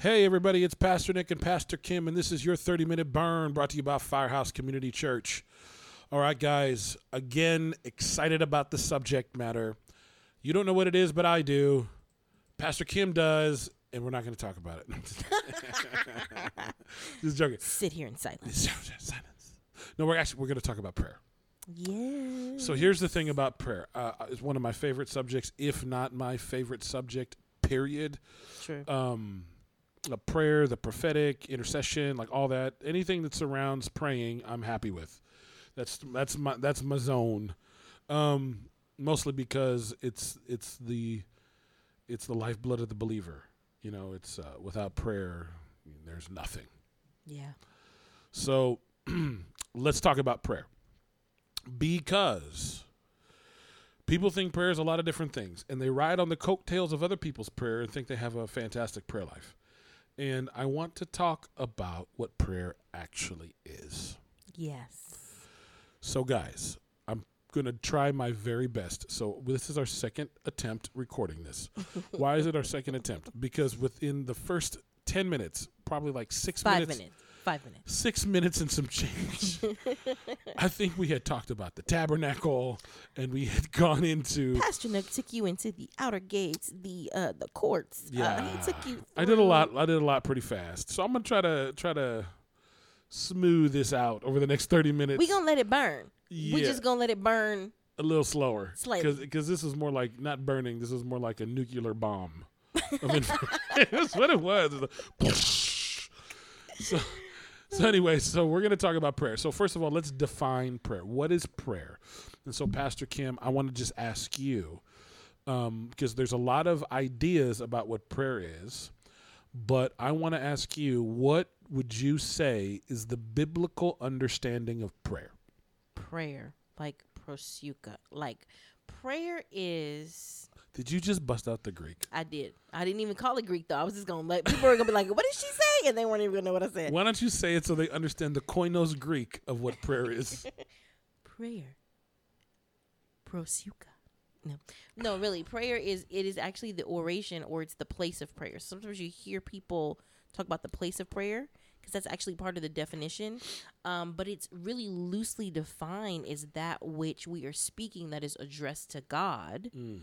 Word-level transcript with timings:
Hey, 0.00 0.24
everybody, 0.24 0.64
it's 0.64 0.72
Pastor 0.72 1.12
Nick 1.12 1.30
and 1.30 1.38
Pastor 1.38 1.76
Kim, 1.76 2.08
and 2.08 2.16
this 2.16 2.32
is 2.32 2.42
your 2.42 2.56
30 2.56 2.86
minute 2.86 3.12
burn 3.12 3.52
brought 3.52 3.68
to 3.68 3.76
you 3.76 3.82
by 3.82 3.98
Firehouse 3.98 4.50
Community 4.50 4.90
Church. 4.90 5.44
All 6.10 6.18
right, 6.18 6.38
guys, 6.38 6.96
again, 7.12 7.74
excited 7.84 8.40
about 8.40 8.70
the 8.70 8.78
subject 8.78 9.36
matter. 9.36 9.76
You 10.40 10.54
don't 10.54 10.64
know 10.64 10.72
what 10.72 10.86
it 10.86 10.94
is, 10.94 11.12
but 11.12 11.26
I 11.26 11.42
do. 11.42 11.86
Pastor 12.56 12.86
Kim 12.86 13.12
does, 13.12 13.68
and 13.92 14.02
we're 14.02 14.08
not 14.08 14.24
going 14.24 14.34
to 14.34 14.42
talk 14.42 14.56
about 14.56 14.78
it. 14.78 14.86
Just 17.20 17.36
joking. 17.36 17.58
Sit 17.60 17.92
here 17.92 18.06
in 18.06 18.16
silence. 18.16 18.70
Silence. 18.96 19.54
No, 19.98 20.06
we're 20.06 20.16
actually 20.16 20.40
we're 20.40 20.46
going 20.46 20.56
to 20.56 20.66
talk 20.66 20.78
about 20.78 20.94
prayer. 20.94 21.18
Yeah. 21.66 22.56
So 22.56 22.72
here's 22.72 23.00
the 23.00 23.08
thing 23.10 23.28
about 23.28 23.58
prayer. 23.58 23.86
Uh, 23.94 24.12
it's 24.30 24.40
one 24.40 24.56
of 24.56 24.62
my 24.62 24.72
favorite 24.72 25.10
subjects, 25.10 25.52
if 25.58 25.84
not 25.84 26.14
my 26.14 26.38
favorite 26.38 26.84
subject. 26.84 27.36
Period. 27.60 28.18
True. 28.62 28.82
Um, 28.88 29.44
prayer, 30.26 30.66
the 30.66 30.76
prophetic, 30.76 31.46
intercession, 31.46 32.16
like 32.16 32.32
all 32.32 32.48
that, 32.48 32.74
anything 32.84 33.22
that 33.22 33.34
surrounds 33.34 33.88
praying, 33.88 34.42
I'm 34.46 34.62
happy 34.62 34.90
with. 34.90 35.20
That's 35.76 35.98
that's 36.12 36.36
my 36.36 36.56
that's 36.58 36.82
my 36.82 36.96
zone. 36.96 37.54
Um, 38.08 38.66
mostly 38.98 39.32
because 39.32 39.94
it's 40.02 40.38
it's 40.46 40.76
the 40.76 41.22
it's 42.08 42.26
the 42.26 42.34
lifeblood 42.34 42.80
of 42.80 42.88
the 42.88 42.94
believer. 42.94 43.44
You 43.82 43.90
know, 43.90 44.12
it's 44.12 44.38
uh, 44.38 44.54
without 44.60 44.94
prayer, 44.94 45.48
there's 46.04 46.30
nothing. 46.30 46.66
yeah. 47.26 47.52
So 48.32 48.78
let's 49.74 50.00
talk 50.00 50.18
about 50.18 50.42
prayer. 50.42 50.66
Because 51.78 52.84
people 54.06 54.30
think 54.30 54.52
prayer 54.52 54.70
is 54.70 54.78
a 54.78 54.82
lot 54.82 54.98
of 54.98 55.04
different 55.04 55.32
things, 55.32 55.64
and 55.68 55.80
they 55.80 55.90
ride 55.90 56.20
on 56.20 56.28
the 56.28 56.36
coattails 56.36 56.92
of 56.92 57.02
other 57.02 57.16
people's 57.16 57.48
prayer 57.48 57.80
and 57.80 57.90
think 57.90 58.06
they 58.06 58.16
have 58.16 58.34
a 58.36 58.46
fantastic 58.46 59.06
prayer 59.06 59.24
life. 59.24 59.56
And 60.20 60.50
I 60.54 60.66
want 60.66 60.96
to 60.96 61.06
talk 61.06 61.48
about 61.56 62.08
what 62.16 62.36
prayer 62.36 62.74
actually 62.92 63.54
is. 63.64 64.18
Yes. 64.54 65.14
So, 66.02 66.24
guys, 66.24 66.76
I'm 67.08 67.24
going 67.52 67.64
to 67.64 67.72
try 67.72 68.12
my 68.12 68.30
very 68.30 68.66
best. 68.66 69.10
So, 69.10 69.40
this 69.46 69.70
is 69.70 69.78
our 69.78 69.86
second 69.86 70.28
attempt 70.44 70.90
recording 70.94 71.42
this. 71.42 71.70
Why 72.10 72.36
is 72.36 72.44
it 72.44 72.54
our 72.54 72.62
second 72.62 72.96
attempt? 72.96 73.30
Because 73.40 73.78
within 73.78 74.26
the 74.26 74.34
first 74.34 74.76
10 75.06 75.26
minutes, 75.26 75.68
probably 75.86 76.12
like 76.12 76.32
six 76.32 76.62
Five 76.62 76.80
minutes, 76.80 76.98
minutes. 76.98 77.16
Five 77.50 77.64
minutes. 77.64 77.92
six 77.92 78.24
minutes 78.26 78.60
and 78.60 78.70
some 78.70 78.86
change. 78.86 79.58
I 80.56 80.68
think 80.68 80.96
we 80.96 81.08
had 81.08 81.24
talked 81.24 81.50
about 81.50 81.74
the 81.74 81.82
tabernacle 81.82 82.78
and 83.16 83.32
we 83.32 83.46
had 83.46 83.72
gone 83.72 84.04
into. 84.04 84.54
Pastor 84.60 84.88
Nick 84.88 85.10
took 85.10 85.32
you 85.32 85.46
into 85.46 85.72
the 85.72 85.90
outer 85.98 86.20
gates, 86.20 86.72
the 86.82 87.10
uh 87.12 87.32
the 87.36 87.48
courts. 87.48 88.04
Uh, 88.06 88.10
Yeah, 88.12 88.48
he 88.56 88.64
took 88.64 88.86
you. 88.86 89.04
I 89.16 89.24
did 89.24 89.38
a 89.40 89.42
lot. 89.42 89.76
I 89.76 89.84
did 89.84 90.00
a 90.00 90.04
lot 90.04 90.22
pretty 90.22 90.42
fast. 90.42 90.90
So 90.90 91.02
I'm 91.02 91.12
gonna 91.12 91.24
try 91.24 91.40
to 91.40 91.72
try 91.74 91.92
to 91.92 92.24
smooth 93.08 93.72
this 93.72 93.92
out 93.92 94.22
over 94.22 94.38
the 94.38 94.46
next 94.46 94.70
30 94.70 94.92
minutes. 94.92 95.18
We 95.18 95.26
gonna 95.26 95.44
let 95.44 95.58
it 95.58 95.68
burn. 95.68 96.12
yeah, 96.28 96.54
We 96.54 96.60
just 96.60 96.84
gonna 96.84 97.00
let 97.00 97.10
it 97.10 97.20
burn. 97.20 97.72
a 97.98 98.04
little 98.04 98.22
slower 98.22 98.74
because 98.84 99.48
this 99.48 99.64
is 99.64 99.74
more 99.74 99.90
like 99.90 100.20
not 100.20 100.46
burning. 100.46 100.78
This 100.78 100.92
is 100.92 101.02
more 101.02 101.18
like 101.18 101.40
a 101.40 101.46
nuclear 101.46 101.94
bomb. 101.94 102.44
I 102.76 103.06
mean, 103.12 103.24
That's 103.90 104.14
what 104.14 104.30
it 104.30 104.40
was. 104.40 104.72
It 104.72 104.80
was 104.80 104.82
a 105.26 106.10
so, 106.82 106.98
so 107.70 107.86
anyway, 107.86 108.18
so 108.18 108.46
we're 108.46 108.60
going 108.60 108.70
to 108.70 108.76
talk 108.76 108.96
about 108.96 109.16
prayer. 109.16 109.36
So 109.36 109.52
first 109.52 109.76
of 109.76 109.82
all, 109.82 109.90
let's 109.90 110.10
define 110.10 110.78
prayer. 110.78 111.04
What 111.04 111.32
is 111.32 111.46
prayer? 111.46 111.98
And 112.44 112.54
so, 112.54 112.66
Pastor 112.66 113.06
Kim, 113.06 113.38
I 113.40 113.50
want 113.50 113.68
to 113.68 113.74
just 113.74 113.92
ask 113.96 114.38
you 114.38 114.80
um, 115.46 115.88
because 115.90 116.14
there's 116.14 116.32
a 116.32 116.38
lot 116.38 116.66
of 116.66 116.84
ideas 116.90 117.60
about 117.60 117.88
what 117.88 118.08
prayer 118.08 118.40
is, 118.40 118.90
but 119.54 119.92
I 119.98 120.12
want 120.12 120.34
to 120.34 120.40
ask 120.40 120.76
you, 120.76 121.02
what 121.02 121.50
would 121.70 121.98
you 121.98 122.18
say 122.18 122.80
is 122.88 123.06
the 123.06 123.16
biblical 123.16 123.96
understanding 124.00 124.82
of 124.82 125.00
prayer? 125.02 125.32
Prayer, 125.94 126.54
like 126.78 127.04
proseuche, 127.26 127.96
like 128.10 128.46
prayer 128.86 129.42
is. 129.50 130.49
Did 130.72 130.90
you 130.90 131.00
just 131.00 131.26
bust 131.26 131.48
out 131.48 131.64
the 131.64 131.72
Greek? 131.72 132.06
I 132.12 132.22
did. 132.24 132.54
I 132.72 132.84
didn't 132.84 133.00
even 133.00 133.14
call 133.16 133.36
it 133.38 133.46
Greek 133.46 133.66
though. 133.68 133.76
I 133.76 133.82
was 133.82 133.94
just 133.94 134.06
gonna 134.06 134.26
let 134.26 134.44
people 134.44 134.68
were 134.68 134.76
gonna 134.76 134.86
be 134.86 134.92
like, 134.92 135.08
"What 135.08 135.24
did 135.24 135.34
she 135.34 135.46
say?" 135.46 135.88
And 135.88 135.98
they 135.98 136.06
weren't 136.06 136.22
even 136.22 136.34
gonna 136.34 136.44
know 136.44 136.52
what 136.52 136.62
I 136.62 136.68
said. 136.68 136.92
Why 136.92 137.02
don't 137.02 137.20
you 137.20 137.28
say 137.28 137.56
it 137.56 137.66
so 137.66 137.74
they 137.74 137.88
understand 137.90 138.36
the 138.36 138.40
koinos 138.40 138.98
Greek 138.98 139.40
of 139.48 139.60
what 139.60 139.80
prayer 139.82 140.10
is? 140.10 140.46
prayer 141.24 141.76
proseuche 143.28 143.86
no 144.44 144.54
no 144.96 145.18
really 145.18 145.42
prayer 145.42 145.76
is 145.76 146.04
it 146.10 146.26
is 146.26 146.36
actually 146.38 146.72
the 146.72 146.84
oration 146.84 147.42
or 147.44 147.62
it's 147.62 147.74
the 147.74 147.84
place 147.84 148.20
of 148.20 148.34
prayer 148.34 148.58
sometimes 148.58 148.98
you 149.00 149.08
hear 149.08 149.40
people 149.40 150.00
talk 150.32 150.46
about 150.46 150.62
the 150.62 150.68
place 150.68 150.98
of 150.98 151.08
prayer 151.10 151.48
because 151.80 151.92
that's 151.92 152.06
actually 152.06 152.34
part 152.34 152.56
of 152.56 152.62
the 152.62 152.68
definition 152.68 153.38
um, 153.84 154.12
but 154.12 154.26
it's 154.28 154.48
really 154.50 154.88
loosely 154.88 155.50
defined 155.50 156.26
as 156.26 156.46
that 156.54 156.78
which 156.84 157.26
we 157.26 157.44
are 157.44 157.52
speaking 157.52 158.10
that 158.10 158.24
is 158.24 158.36
addressed 158.40 158.90
to 158.90 159.00
god 159.02 159.70
Mm, 159.76 160.00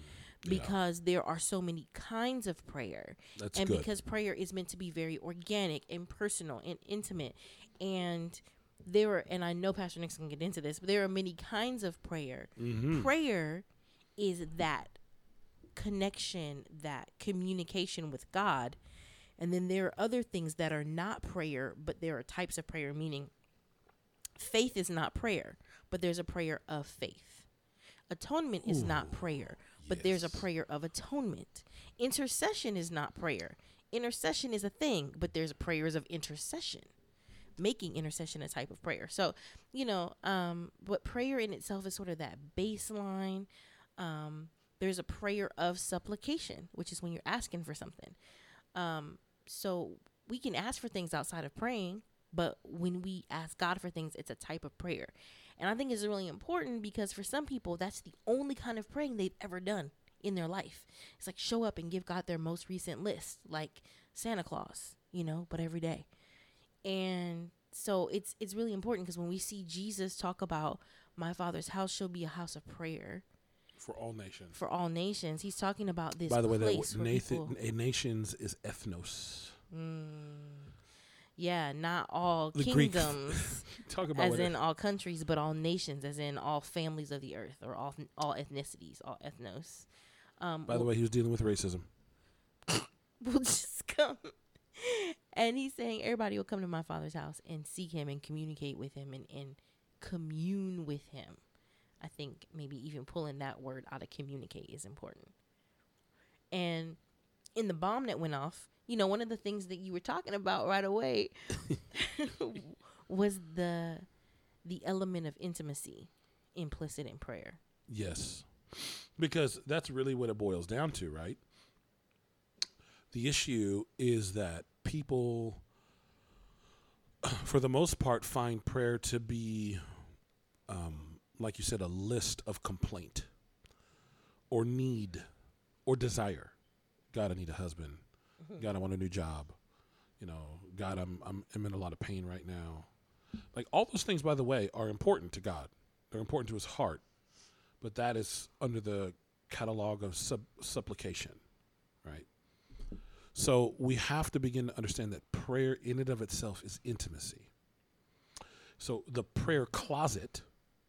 because 0.47 1.01
there 1.01 1.23
are 1.23 1.39
so 1.39 1.61
many 1.61 1.87
kinds 1.93 2.47
of 2.47 2.65
prayer. 2.65 3.15
That's 3.39 3.59
and 3.59 3.67
good. 3.67 3.79
because 3.79 4.01
prayer 4.01 4.33
is 4.33 4.53
meant 4.53 4.67
to 4.69 4.77
be 4.77 4.91
very 4.91 5.17
organic 5.19 5.83
and 5.89 6.07
personal 6.07 6.61
and 6.65 6.77
intimate. 6.85 7.35
And 7.81 8.39
there 8.85 9.09
are 9.09 9.25
and 9.29 9.43
i 9.43 9.51
know 9.51 9.73
pastor 9.73 9.99
nick's 9.99 10.15
gonna 10.17 10.29
get 10.29 10.41
into 10.41 10.61
this 10.61 10.79
but 10.79 10.87
there 10.87 11.03
are 11.03 11.07
many 11.09 11.33
kinds 11.33 11.83
of 11.83 12.01
prayer. 12.03 12.47
Mhm. 12.57 13.01
prayer 13.03 13.65
is 14.15 14.45
that 14.55 14.97
connection 15.75 16.63
that 16.81 17.09
communication 17.19 18.09
with 18.11 18.31
god. 18.31 18.77
And 19.39 19.53
then 19.53 19.67
there 19.67 19.85
are 19.87 19.93
other 19.99 20.23
things 20.23 20.55
that 20.55 20.71
are 20.71 20.83
not 20.85 21.21
prayer 21.21 21.73
but 21.77 21.99
there 22.01 22.17
are 22.17 22.23
types 22.23 22.57
of 22.57 22.65
prayer 22.65 22.93
meaning 22.93 23.29
faith 24.37 24.77
is 24.77 24.89
not 24.89 25.13
prayer 25.13 25.57
but 25.89 26.01
there's 26.01 26.19
a 26.19 26.23
prayer 26.23 26.61
of 26.67 26.87
faith. 26.87 27.43
Atonement 28.09 28.63
is 28.67 28.83
not 28.83 29.11
prayer 29.11 29.57
but 29.87 30.03
there's 30.03 30.23
a 30.23 30.29
prayer 30.29 30.65
of 30.69 30.83
atonement. 30.83 31.63
Intercession 31.97 32.77
is 32.77 32.91
not 32.91 33.13
prayer. 33.15 33.57
Intercession 33.91 34.53
is 34.53 34.63
a 34.63 34.69
thing 34.69 35.13
but 35.17 35.33
there's 35.33 35.53
prayers 35.53 35.95
of 35.95 36.05
intercession. 36.07 36.81
Making 37.57 37.95
intercession 37.95 38.41
a 38.41 38.49
type 38.49 38.69
of 38.69 38.81
prayer. 38.81 39.07
So 39.09 39.33
you 39.71 39.85
know 39.85 40.13
um 40.23 40.71
but 40.83 41.03
prayer 41.03 41.39
in 41.39 41.53
itself 41.53 41.85
is 41.85 41.95
sort 41.95 42.09
of 42.09 42.17
that 42.17 42.37
baseline. 42.57 43.47
Um 43.97 44.49
there's 44.79 44.99
a 44.99 45.03
prayer 45.03 45.49
of 45.57 45.79
supplication 45.79 46.69
which 46.73 46.91
is 46.91 47.01
when 47.01 47.11
you're 47.11 47.21
asking 47.25 47.63
for 47.63 47.73
something. 47.73 48.15
Um 48.75 49.17
so 49.47 49.97
we 50.27 50.39
can 50.39 50.55
ask 50.55 50.81
for 50.81 50.87
things 50.87 51.13
outside 51.13 51.45
of 51.45 51.55
praying 51.55 52.01
but 52.33 52.57
when 52.63 53.01
we 53.01 53.23
ask 53.31 53.57
god 53.57 53.79
for 53.79 53.89
things 53.89 54.13
it's 54.15 54.29
a 54.29 54.35
type 54.35 54.65
of 54.65 54.77
prayer 54.77 55.07
and 55.59 55.69
i 55.69 55.73
think 55.73 55.91
it's 55.91 56.05
really 56.05 56.27
important 56.27 56.81
because 56.81 57.11
for 57.13 57.23
some 57.23 57.45
people 57.45 57.77
that's 57.77 58.01
the 58.01 58.13
only 58.25 58.55
kind 58.55 58.77
of 58.77 58.89
praying 58.89 59.17
they've 59.17 59.35
ever 59.41 59.59
done 59.59 59.91
in 60.21 60.35
their 60.35 60.47
life 60.47 60.85
it's 61.17 61.27
like 61.27 61.37
show 61.37 61.63
up 61.63 61.77
and 61.77 61.91
give 61.91 62.05
god 62.05 62.25
their 62.27 62.37
most 62.37 62.69
recent 62.69 63.03
list 63.03 63.39
like 63.47 63.81
santa 64.13 64.43
claus 64.43 64.95
you 65.11 65.23
know 65.23 65.45
but 65.49 65.59
every 65.59 65.79
day 65.79 66.05
and 66.83 67.51
so 67.71 68.07
it's 68.07 68.35
it's 68.39 68.55
really 68.55 68.73
important 68.73 69.05
because 69.05 69.17
when 69.17 69.27
we 69.27 69.37
see 69.37 69.63
jesus 69.67 70.17
talk 70.17 70.41
about 70.41 70.79
my 71.15 71.33
father's 71.33 71.69
house 71.69 71.91
shall 71.91 72.07
be 72.07 72.23
a 72.23 72.29
house 72.29 72.55
of 72.55 72.65
prayer 72.67 73.23
for 73.77 73.95
all 73.95 74.13
nations. 74.13 74.57
for 74.57 74.67
all 74.67 74.89
nations 74.89 75.41
he's 75.41 75.55
talking 75.55 75.89
about 75.89 76.17
this 76.17 76.29
By 76.29 76.41
the 76.41 76.47
way, 76.47 76.57
that 76.57 76.97
Nathan, 76.97 77.55
a 77.59 77.71
nations 77.71 78.33
is 78.35 78.57
ethnos. 78.63 79.49
Mm. 79.75 80.66
Yeah 81.37 81.71
not 81.71 82.07
all 82.09 82.51
The 82.51 82.63
kingdoms 82.65 83.63
Talk 83.89 84.09
about 84.09 84.25
as 84.33 84.39
in 84.39 84.53
it- 84.53 84.57
all 84.57 84.73
countries 84.75 85.23
but 85.23 85.37
all 85.37 85.53
nations 85.53 86.03
as 86.03 86.19
in 86.19 86.37
all 86.37 86.59
families 86.59 87.11
of 87.11 87.21
the 87.21 87.35
earth 87.37 87.57
or 87.63 87.75
all 87.75 87.95
all 88.17 88.33
ethnicities 88.35 88.99
all 89.05 89.17
ethnos 89.25 89.85
um 90.39 90.65
By 90.65 90.77
the 90.77 90.83
way, 90.83 90.93
he 90.95 91.01
was 91.01 91.09
dealing 91.09 91.31
with 91.31 91.41
racism. 91.41 91.81
will 93.23 93.39
just 93.39 93.87
come. 93.87 94.17
And 95.33 95.57
he's 95.57 95.73
saying 95.73 96.03
everybody 96.03 96.37
will 96.37 96.43
come 96.43 96.61
to 96.61 96.67
my 96.67 96.83
father's 96.83 97.15
house 97.15 97.41
and 97.49 97.65
seek 97.65 97.91
him 97.91 98.07
and 98.07 98.21
communicate 98.21 98.77
with 98.77 98.93
him 98.93 99.13
and, 99.13 99.25
and 99.33 99.55
commune 99.99 100.85
with 100.85 101.09
him. 101.11 101.37
I 102.03 102.07
think 102.07 102.45
maybe 102.53 102.77
even 102.87 103.05
pulling 103.05 103.39
that 103.39 103.61
word 103.61 103.85
out 103.91 104.03
of 104.03 104.11
communicate 104.11 104.69
is 104.69 104.85
important. 104.85 105.29
And 106.51 106.97
in 107.55 107.67
the 107.67 107.73
bomb 107.73 108.05
that 108.05 108.19
went 108.19 108.35
off, 108.35 108.69
you 108.87 108.97
know, 108.97 109.07
one 109.07 109.21
of 109.21 109.29
the 109.29 109.37
things 109.37 109.67
that 109.67 109.77
you 109.77 109.93
were 109.93 109.99
talking 109.99 110.33
about 110.33 110.67
right 110.67 110.85
away 110.85 111.29
was 113.07 113.39
the 113.53 113.99
the 114.65 114.81
element 114.85 115.27
of 115.27 115.35
intimacy 115.39 116.09
implicit 116.55 117.07
in 117.07 117.17
prayer. 117.17 117.59
Yes. 117.87 118.43
Because 119.19 119.59
that's 119.65 119.89
really 119.89 120.13
what 120.13 120.29
it 120.29 120.37
boils 120.37 120.67
down 120.67 120.91
to, 120.91 121.09
right? 121.09 121.37
The 123.13 123.29
issue 123.29 123.85
is 123.97 124.33
that 124.33 124.65
people, 124.83 125.61
for 127.43 127.59
the 127.59 127.69
most 127.69 127.99
part, 127.99 128.25
find 128.25 128.63
prayer 128.63 128.97
to 128.99 129.19
be, 129.19 129.79
um, 130.67 131.19
like 131.39 131.57
you 131.57 131.63
said, 131.63 131.81
a 131.81 131.87
list 131.87 132.41
of 132.45 132.63
complaint 132.63 133.25
or 134.49 134.65
need 134.65 135.23
or 135.85 135.95
desire. 135.95 136.51
God, 137.13 137.31
I 137.31 137.35
need 137.35 137.49
a 137.49 137.53
husband. 137.53 137.97
God, 138.61 138.75
I 138.75 138.79
want 138.79 138.93
a 138.93 138.97
new 138.97 139.09
job. 139.09 139.51
you 140.19 140.27
know, 140.27 140.59
God, 140.75 140.97
I'm 140.97 141.19
I'm, 141.25 141.45
I'm 141.55 141.65
in 141.65 141.73
a 141.73 141.77
lot 141.77 141.93
of 141.93 141.99
pain 141.99 142.25
right 142.25 142.45
now. 142.45 142.85
Like 143.55 143.67
all 143.71 143.85
those 143.85 144.03
things, 144.03 144.21
by 144.21 144.35
the 144.35 144.43
way, 144.43 144.69
are 144.73 144.89
important 144.89 145.31
to 145.33 145.41
God. 145.41 145.69
They're 146.11 146.21
important 146.21 146.49
to 146.49 146.53
His 146.55 146.65
heart, 146.65 147.01
but 147.81 147.95
that 147.95 148.15
is 148.17 148.49
under 148.61 148.79
the 148.79 149.13
catalog 149.49 150.03
of 150.03 150.15
sub- 150.15 150.45
supplication, 150.61 151.33
right? 152.05 152.25
So 153.33 153.75
we 153.77 153.95
have 153.95 154.31
to 154.31 154.39
begin 154.39 154.67
to 154.67 154.77
understand 154.77 155.11
that 155.13 155.31
prayer, 155.31 155.77
in 155.83 155.99
and 155.99 156.09
of 156.09 156.21
itself, 156.21 156.63
is 156.63 156.79
intimacy. 156.83 157.49
So 158.79 159.03
the 159.07 159.23
prayer 159.23 159.65
closet, 159.65 160.41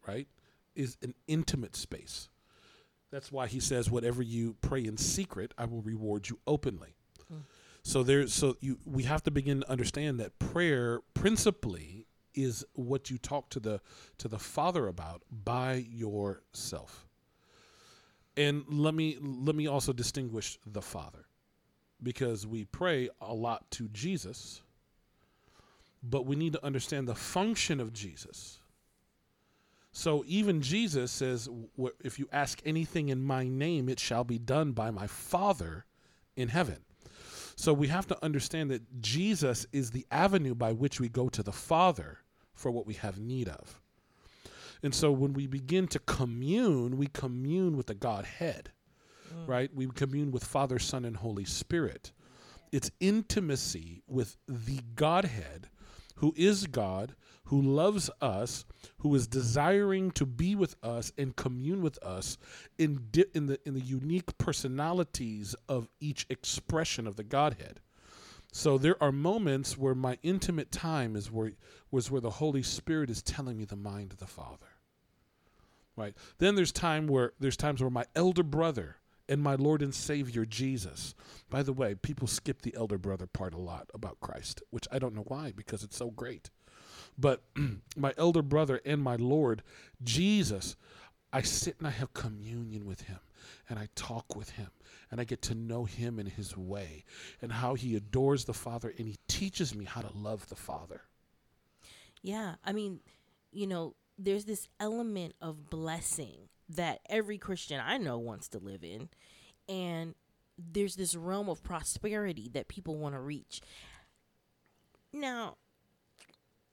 right, 0.07 0.29
is 0.75 0.97
an 1.03 1.15
intimate 1.27 1.77
space. 1.77 2.29
That's 3.11 3.33
why 3.33 3.47
he 3.49 3.61
says, 3.61 3.91
"Whatever 3.91 4.23
you 4.23 4.55
pray 4.61 4.85
in 4.85 4.97
secret, 4.97 5.53
I 5.59 5.65
will 5.65 5.83
reward 5.83 6.29
you 6.29 6.39
openly." 6.47 6.95
So 7.83 8.03
there's 8.03 8.35
so 8.35 8.57
you 8.61 8.79
we 8.85 9.05
have 9.05 9.23
to 9.25 9.31
begin 9.31 9.61
to 9.61 9.71
understand 9.71 10.21
that 10.21 10.39
prayer 10.39 11.01
principally 11.15 12.07
is 12.35 12.65
what 12.75 13.11
you 13.11 13.19
talk 13.19 13.49
to 13.51 13.61
the 13.61 13.81
to 14.19 14.29
the 14.29 14.39
Father 14.39 14.87
about 14.87 15.23
by 15.31 15.75
yourself. 15.75 17.07
And 18.37 18.65
let 18.69 18.95
me 18.95 19.17
let 19.21 19.57
me 19.57 19.67
also 19.67 19.93
distinguish 19.93 20.59
the 20.67 20.83
Father 20.83 21.27
because 22.03 22.47
we 22.47 22.65
pray 22.65 23.09
a 23.21 23.35
lot 23.35 23.71
to 23.73 23.89
Jesus, 23.89 24.63
but 26.03 26.27
we 26.27 26.37
need 26.37 26.53
to 26.53 26.65
understand 26.65 27.09
the 27.09 27.15
function 27.15 27.81
of 27.81 27.93
Jesus. 27.93 28.61
So 29.91 30.23
even 30.29 30.61
Jesus 30.61 31.11
says, 31.11 31.49
if 32.05 32.21
you 32.21 32.29
ask 32.31 32.61
anything 32.65 33.09
in 33.09 33.21
my 33.21 33.49
name, 33.49 33.89
it 33.89 33.99
shall 33.99 34.23
be 34.23 34.39
done 34.39 34.73
by 34.73 34.93
my 34.93 35.09
Father 35.09 35.87
in 36.37 36.49
heaven. 36.49 36.79
So 37.59 37.73
we 37.73 37.89
have 37.89 38.07
to 38.07 38.25
understand 38.25 38.71
that 38.71 39.01
Jesus 39.01 39.67
is 39.73 39.91
the 39.91 40.07
avenue 40.13 40.55
by 40.55 40.71
which 40.71 41.01
we 41.01 41.09
go 41.09 41.29
to 41.31 41.43
the 41.43 41.51
Father 41.51 42.19
for 42.55 42.71
what 42.71 42.87
we 42.87 42.95
have 42.95 43.19
need 43.19 43.49
of. 43.49 43.81
And 44.85 44.95
so 44.95 45.11
when 45.11 45.33
we 45.33 45.49
begin 45.49 45.89
to 45.89 45.99
commune, 45.99 46.97
we 46.97 47.09
commune 47.09 47.77
with 47.77 47.87
the 47.87 47.97
Godhead, 47.97 48.71
mm. 49.35 49.49
right? 49.49 49.75
We 49.75 49.89
commune 49.89 50.31
with 50.31 50.45
Father, 50.45 50.79
Son, 50.79 51.05
and 51.05 51.17
Holy 51.17 51.45
Spirit. 51.45 52.13
It's 52.71 52.93
intimacy 53.01 54.05
with 54.07 54.37
the 54.47 54.79
Godhead 54.95 55.69
who 56.15 56.33
is 56.37 56.69
God, 56.69 57.17
who 57.49 57.63
loves 57.63 58.11
us, 58.21 58.67
who 58.99 59.15
is 59.15 59.27
desiring 59.27 60.11
to 60.11 60.27
be 60.27 60.55
with 60.55 60.77
us 60.83 61.13
and 61.17 61.35
commune 61.35 61.81
with 61.81 62.03
us 62.03 62.37
in 62.77 63.09
di- 63.11 63.25
in 63.35 63.47
the 63.47 63.59
in 63.67 63.73
the 63.73 63.81
unique 63.81 64.37
personalities 64.37 65.55
of 65.67 65.89
each 65.99 66.27
expression 66.29 67.07
of 67.07 67.17
the 67.17 67.25
Godhead. 67.25 67.81
So 68.53 68.77
there 68.77 69.03
are 69.03 69.13
moments 69.13 69.79
where 69.79 69.95
my 69.95 70.19
intimate 70.23 70.71
time 70.71 71.17
is 71.17 71.31
where 71.31 71.53
was 71.91 72.11
where 72.11 72.21
the 72.21 72.31
Holy 72.31 72.63
Spirit 72.63 73.09
is 73.09 73.23
telling 73.23 73.57
me 73.57 73.65
the 73.65 73.77
mind 73.77 74.13
of 74.13 74.19
the 74.19 74.27
Father. 74.27 74.67
Right. 75.97 76.15
Then 76.37 76.55
there's 76.55 76.73
time 76.73 77.07
where 77.07 77.33
there's 77.41 77.57
times 77.57 77.81
where 77.81 77.91
my 77.91 78.05
elder 78.15 78.43
brother 78.43 78.97
and 79.27 79.43
my 79.43 79.55
Lord 79.55 79.81
and 79.81 79.95
Savior 79.95 80.45
Jesus. 80.45 81.15
By 81.49 81.63
the 81.63 81.73
way, 81.73 81.95
people 81.95 82.29
skip 82.29 82.61
the 82.61 82.75
elder 82.77 82.99
brother 82.99 83.27
part 83.27 83.55
a 83.55 83.59
lot 83.59 83.89
about 83.95 84.21
Christ, 84.21 84.63
which 84.69 84.87
I 84.93 84.99
don't 84.99 85.15
know 85.15 85.25
why 85.27 85.53
because 85.57 85.83
it's 85.83 85.97
so 85.97 86.11
great. 86.11 86.51
But 87.19 87.43
my 87.97 88.15
elder 88.17 88.43
brother 88.43 88.81
and 88.85 89.03
my 89.03 89.17
Lord 89.17 89.63
Jesus, 90.03 90.77
I 91.33 91.43
sit 91.43 91.77
and 91.79 91.87
I 91.87 91.91
have 91.91 92.15
communion 92.15 92.87
with 92.87 93.03
him 93.03 93.19
and 93.69 93.79
I 93.79 93.89
talk 93.95 94.37
with 94.37 94.51
him 94.51 94.71
and 95.11 95.21
I 95.21 95.25
get 95.25 95.43
to 95.43 95.55
know 95.55 95.85
him 95.85 96.19
in 96.19 96.27
his 96.27 96.57
way 96.57 97.05
and 97.43 97.53
how 97.53 97.75
he 97.75 97.97
adores 97.97 98.45
the 98.45 98.55
Father 98.55 98.93
and 98.97 99.07
he 99.07 99.17
teaches 99.27 99.75
me 99.75 99.85
how 99.85 100.01
to 100.01 100.17
love 100.17 100.49
the 100.49 100.57
Father. 100.57 101.03
Yeah, 102.23 102.55
I 102.65 102.73
mean, 102.73 103.01
you 103.53 103.67
know, 103.67 103.95
there's 104.19 104.45
this 104.45 104.69
element 104.81 105.35
of 105.41 105.71
blessing 105.71 106.49
that 106.71 107.01
every 107.09 107.39
Christian 107.39 107.81
I 107.85 107.99
know 107.99 108.19
wants 108.19 108.49
to 108.49 108.59
live 108.59 108.85
in, 108.85 109.09
and 109.69 110.15
there's 110.59 110.97
this 110.97 111.15
realm 111.15 111.49
of 111.49 111.63
prosperity 111.63 112.51
that 112.53 112.69
people 112.69 112.97
want 112.97 113.15
to 113.15 113.21
reach. 113.21 113.61
Now, 115.13 115.57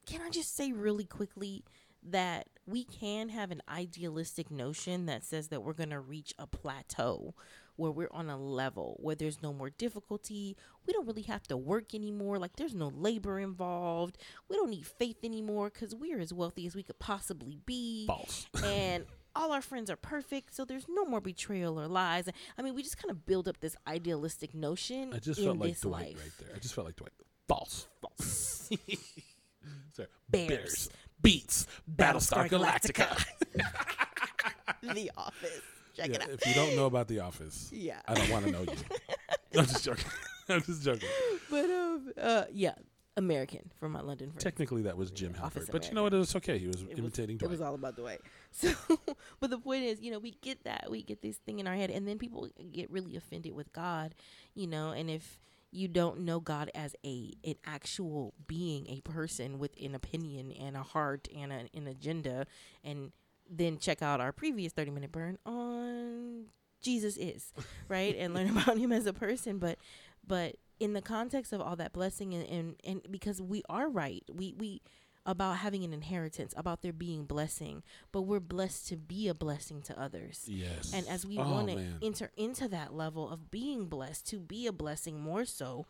can 0.05 0.21
I 0.21 0.29
just 0.29 0.55
say 0.55 0.71
really 0.71 1.05
quickly 1.05 1.63
that 2.03 2.47
we 2.67 2.83
can 2.83 3.29
have 3.29 3.51
an 3.51 3.61
idealistic 3.69 4.51
notion 4.51 5.05
that 5.07 5.23
says 5.23 5.47
that 5.49 5.63
we're 5.63 5.73
going 5.73 5.89
to 5.89 5.99
reach 5.99 6.33
a 6.37 6.47
plateau 6.47 7.33
where 7.77 7.91
we're 7.91 8.09
on 8.11 8.29
a 8.29 8.37
level 8.37 8.97
where 9.01 9.15
there's 9.15 9.41
no 9.41 9.53
more 9.53 9.69
difficulty. 9.69 10.55
We 10.87 10.93
don't 10.93 11.05
really 11.05 11.23
have 11.23 11.43
to 11.47 11.57
work 11.57 11.93
anymore. 11.93 12.39
Like 12.39 12.55
there's 12.55 12.73
no 12.75 12.87
labor 12.87 13.39
involved. 13.39 14.17
We 14.49 14.55
don't 14.55 14.69
need 14.69 14.87
faith 14.87 15.17
anymore 15.23 15.69
because 15.73 15.93
we're 15.93 16.19
as 16.19 16.33
wealthy 16.33 16.65
as 16.67 16.75
we 16.75 16.83
could 16.83 16.99
possibly 16.99 17.59
be. 17.65 18.05
False. 18.07 18.47
and 18.63 19.05
all 19.35 19.51
our 19.51 19.61
friends 19.61 19.89
are 19.89 19.97
perfect, 19.97 20.55
so 20.55 20.63
there's 20.63 20.85
no 20.87 21.03
more 21.03 21.19
betrayal 21.19 21.79
or 21.79 21.87
lies. 21.87 22.29
I 22.57 22.61
mean, 22.61 22.73
we 22.73 22.83
just 22.83 22.97
kind 22.97 23.11
of 23.11 23.25
build 23.25 23.49
up 23.49 23.59
this 23.59 23.75
idealistic 23.85 24.53
notion 24.55 25.13
I 25.13 25.19
just 25.19 25.39
in 25.39 25.45
felt 25.45 25.57
like 25.57 25.69
this 25.71 25.81
Dwight 25.81 26.05
life. 26.05 26.17
right 26.21 26.47
there. 26.47 26.55
I 26.55 26.59
just 26.59 26.73
felt 26.73 26.87
like 26.87 26.95
Dwight. 26.95 27.11
False. 27.47 27.87
False. 28.01 28.69
Sorry. 29.95 30.07
Bears. 30.29 30.89
Beets 31.21 31.65
Battlestar 31.89 32.47
Galactica. 32.49 33.23
the 34.81 35.11
Office. 35.17 35.61
Check 35.95 36.09
Yeah, 36.09 36.15
it 36.15 36.21
out. 36.23 36.29
if 36.29 36.45
you 36.47 36.53
don't 36.53 36.75
know 36.75 36.85
about 36.87 37.07
The 37.07 37.19
Office, 37.21 37.69
Yeah. 37.73 37.99
I 38.07 38.13
don't 38.15 38.29
want 38.29 38.45
to 38.45 38.51
know 38.51 38.61
you. 38.61 38.67
I'm 39.59 39.65
just 39.65 39.83
joking. 39.85 40.05
I'm 40.49 40.61
just 40.61 40.83
joking. 40.83 41.07
But 41.49 41.69
um, 41.69 42.11
uh, 42.21 42.43
yeah, 42.51 42.73
American 43.15 43.71
from 43.79 43.93
my 43.93 44.01
London 44.01 44.29
friends. 44.31 44.43
Technically, 44.43 44.81
that 44.83 44.97
was 44.97 45.09
Jim 45.11 45.33
Office 45.41 45.69
Halpert, 45.69 45.71
but 45.71 45.87
you 45.87 45.93
know 45.95 46.03
what? 46.03 46.13
It 46.13 46.17
was 46.17 46.35
okay. 46.35 46.57
He 46.59 46.67
was 46.67 46.81
It 46.81 46.89
was- 46.89 46.99
imitating 46.99 47.39
It 47.41 47.49
was 47.49 47.61
all 47.61 47.73
about 47.75 47.95
the 47.95 48.03
way. 48.03 48.17
So, 48.51 48.73
but 49.39 49.49
the 49.49 49.57
point 49.57 49.83
is, 49.85 50.01
you 50.01 50.11
know, 50.11 50.19
we 50.19 50.31
get 50.41 50.63
that, 50.65 50.87
we 50.89 51.01
get 51.01 51.21
this 51.21 51.37
thing 51.37 51.59
in 51.59 51.67
our 51.67 51.75
head, 51.75 51.89
and 51.89 52.07
then 52.07 52.17
people 52.17 52.47
get 52.71 52.91
really 52.91 53.15
offended 53.15 53.53
with 53.55 53.71
God, 53.73 54.13
you 54.53 54.67
know, 54.67 54.91
and 54.91 55.09
if 55.09 55.39
you 55.75 55.87
don't 55.87 56.21
know 56.21 56.39
God 56.39 56.71
as 56.73 56.95
a 57.05 57.33
an 57.43 57.55
actual 57.65 58.33
being, 58.47 58.87
a 58.87 59.01
person 59.01 59.59
with 59.59 59.71
an 59.81 59.93
opinion 59.95 60.51
and 60.51 60.75
a 60.75 60.83
heart 60.83 61.27
and 61.35 61.51
a, 61.51 61.69
an 61.73 61.87
agenda, 61.87 62.45
and 62.83 63.11
then 63.49 63.77
check 63.77 64.01
out 64.01 64.21
our 64.21 64.31
previous 64.31 64.73
thirty 64.73 64.91
minute 64.91 65.11
burn 65.11 65.37
on 65.45 66.45
Jesus 66.81 67.17
is 67.17 67.51
right? 67.89 68.15
And 68.17 68.33
learn 68.33 68.49
about 68.49 68.77
him 68.77 68.91
as 68.91 69.05
a 69.05 69.13
person, 69.13 69.57
but 69.57 69.77
but 70.25 70.55
in 70.79 70.93
the 70.93 71.01
context 71.01 71.53
of 71.53 71.61
all 71.61 71.75
that 71.77 71.93
blessing 71.93 72.33
and, 72.33 72.45
and, 72.47 72.75
and 72.83 73.01
because 73.09 73.41
we 73.41 73.63
are 73.69 73.89
right, 73.89 74.23
we 74.33 74.53
we 74.57 74.81
about 75.25 75.57
having 75.57 75.83
an 75.83 75.91
inheritance, 75.93 76.53
about 76.55 76.81
there 76.81 76.93
being 76.93 77.25
blessing, 77.25 77.81
but 78.11 78.21
we're 78.23 78.39
blessed 78.39 78.87
to 78.89 78.95
be 78.97 79.27
a 79.27 79.33
blessing 79.33 79.81
to 79.81 79.99
others. 79.99 80.43
yes. 80.47 80.93
And 80.93 81.07
as 81.07 81.25
we 81.25 81.37
Oh, 81.39 81.49
want 81.51 81.69
to 81.69 81.75
enter 82.03 82.31
into 82.37 82.67
that 82.67 82.93
level 82.93 83.29
of 83.29 83.49
being 83.49 83.85
blessed, 83.85 84.27
to 84.27 84.39
be 84.39 84.67
a 84.67 84.71
blessing 84.71 85.19
more 85.19 85.43
so, 85.45 85.87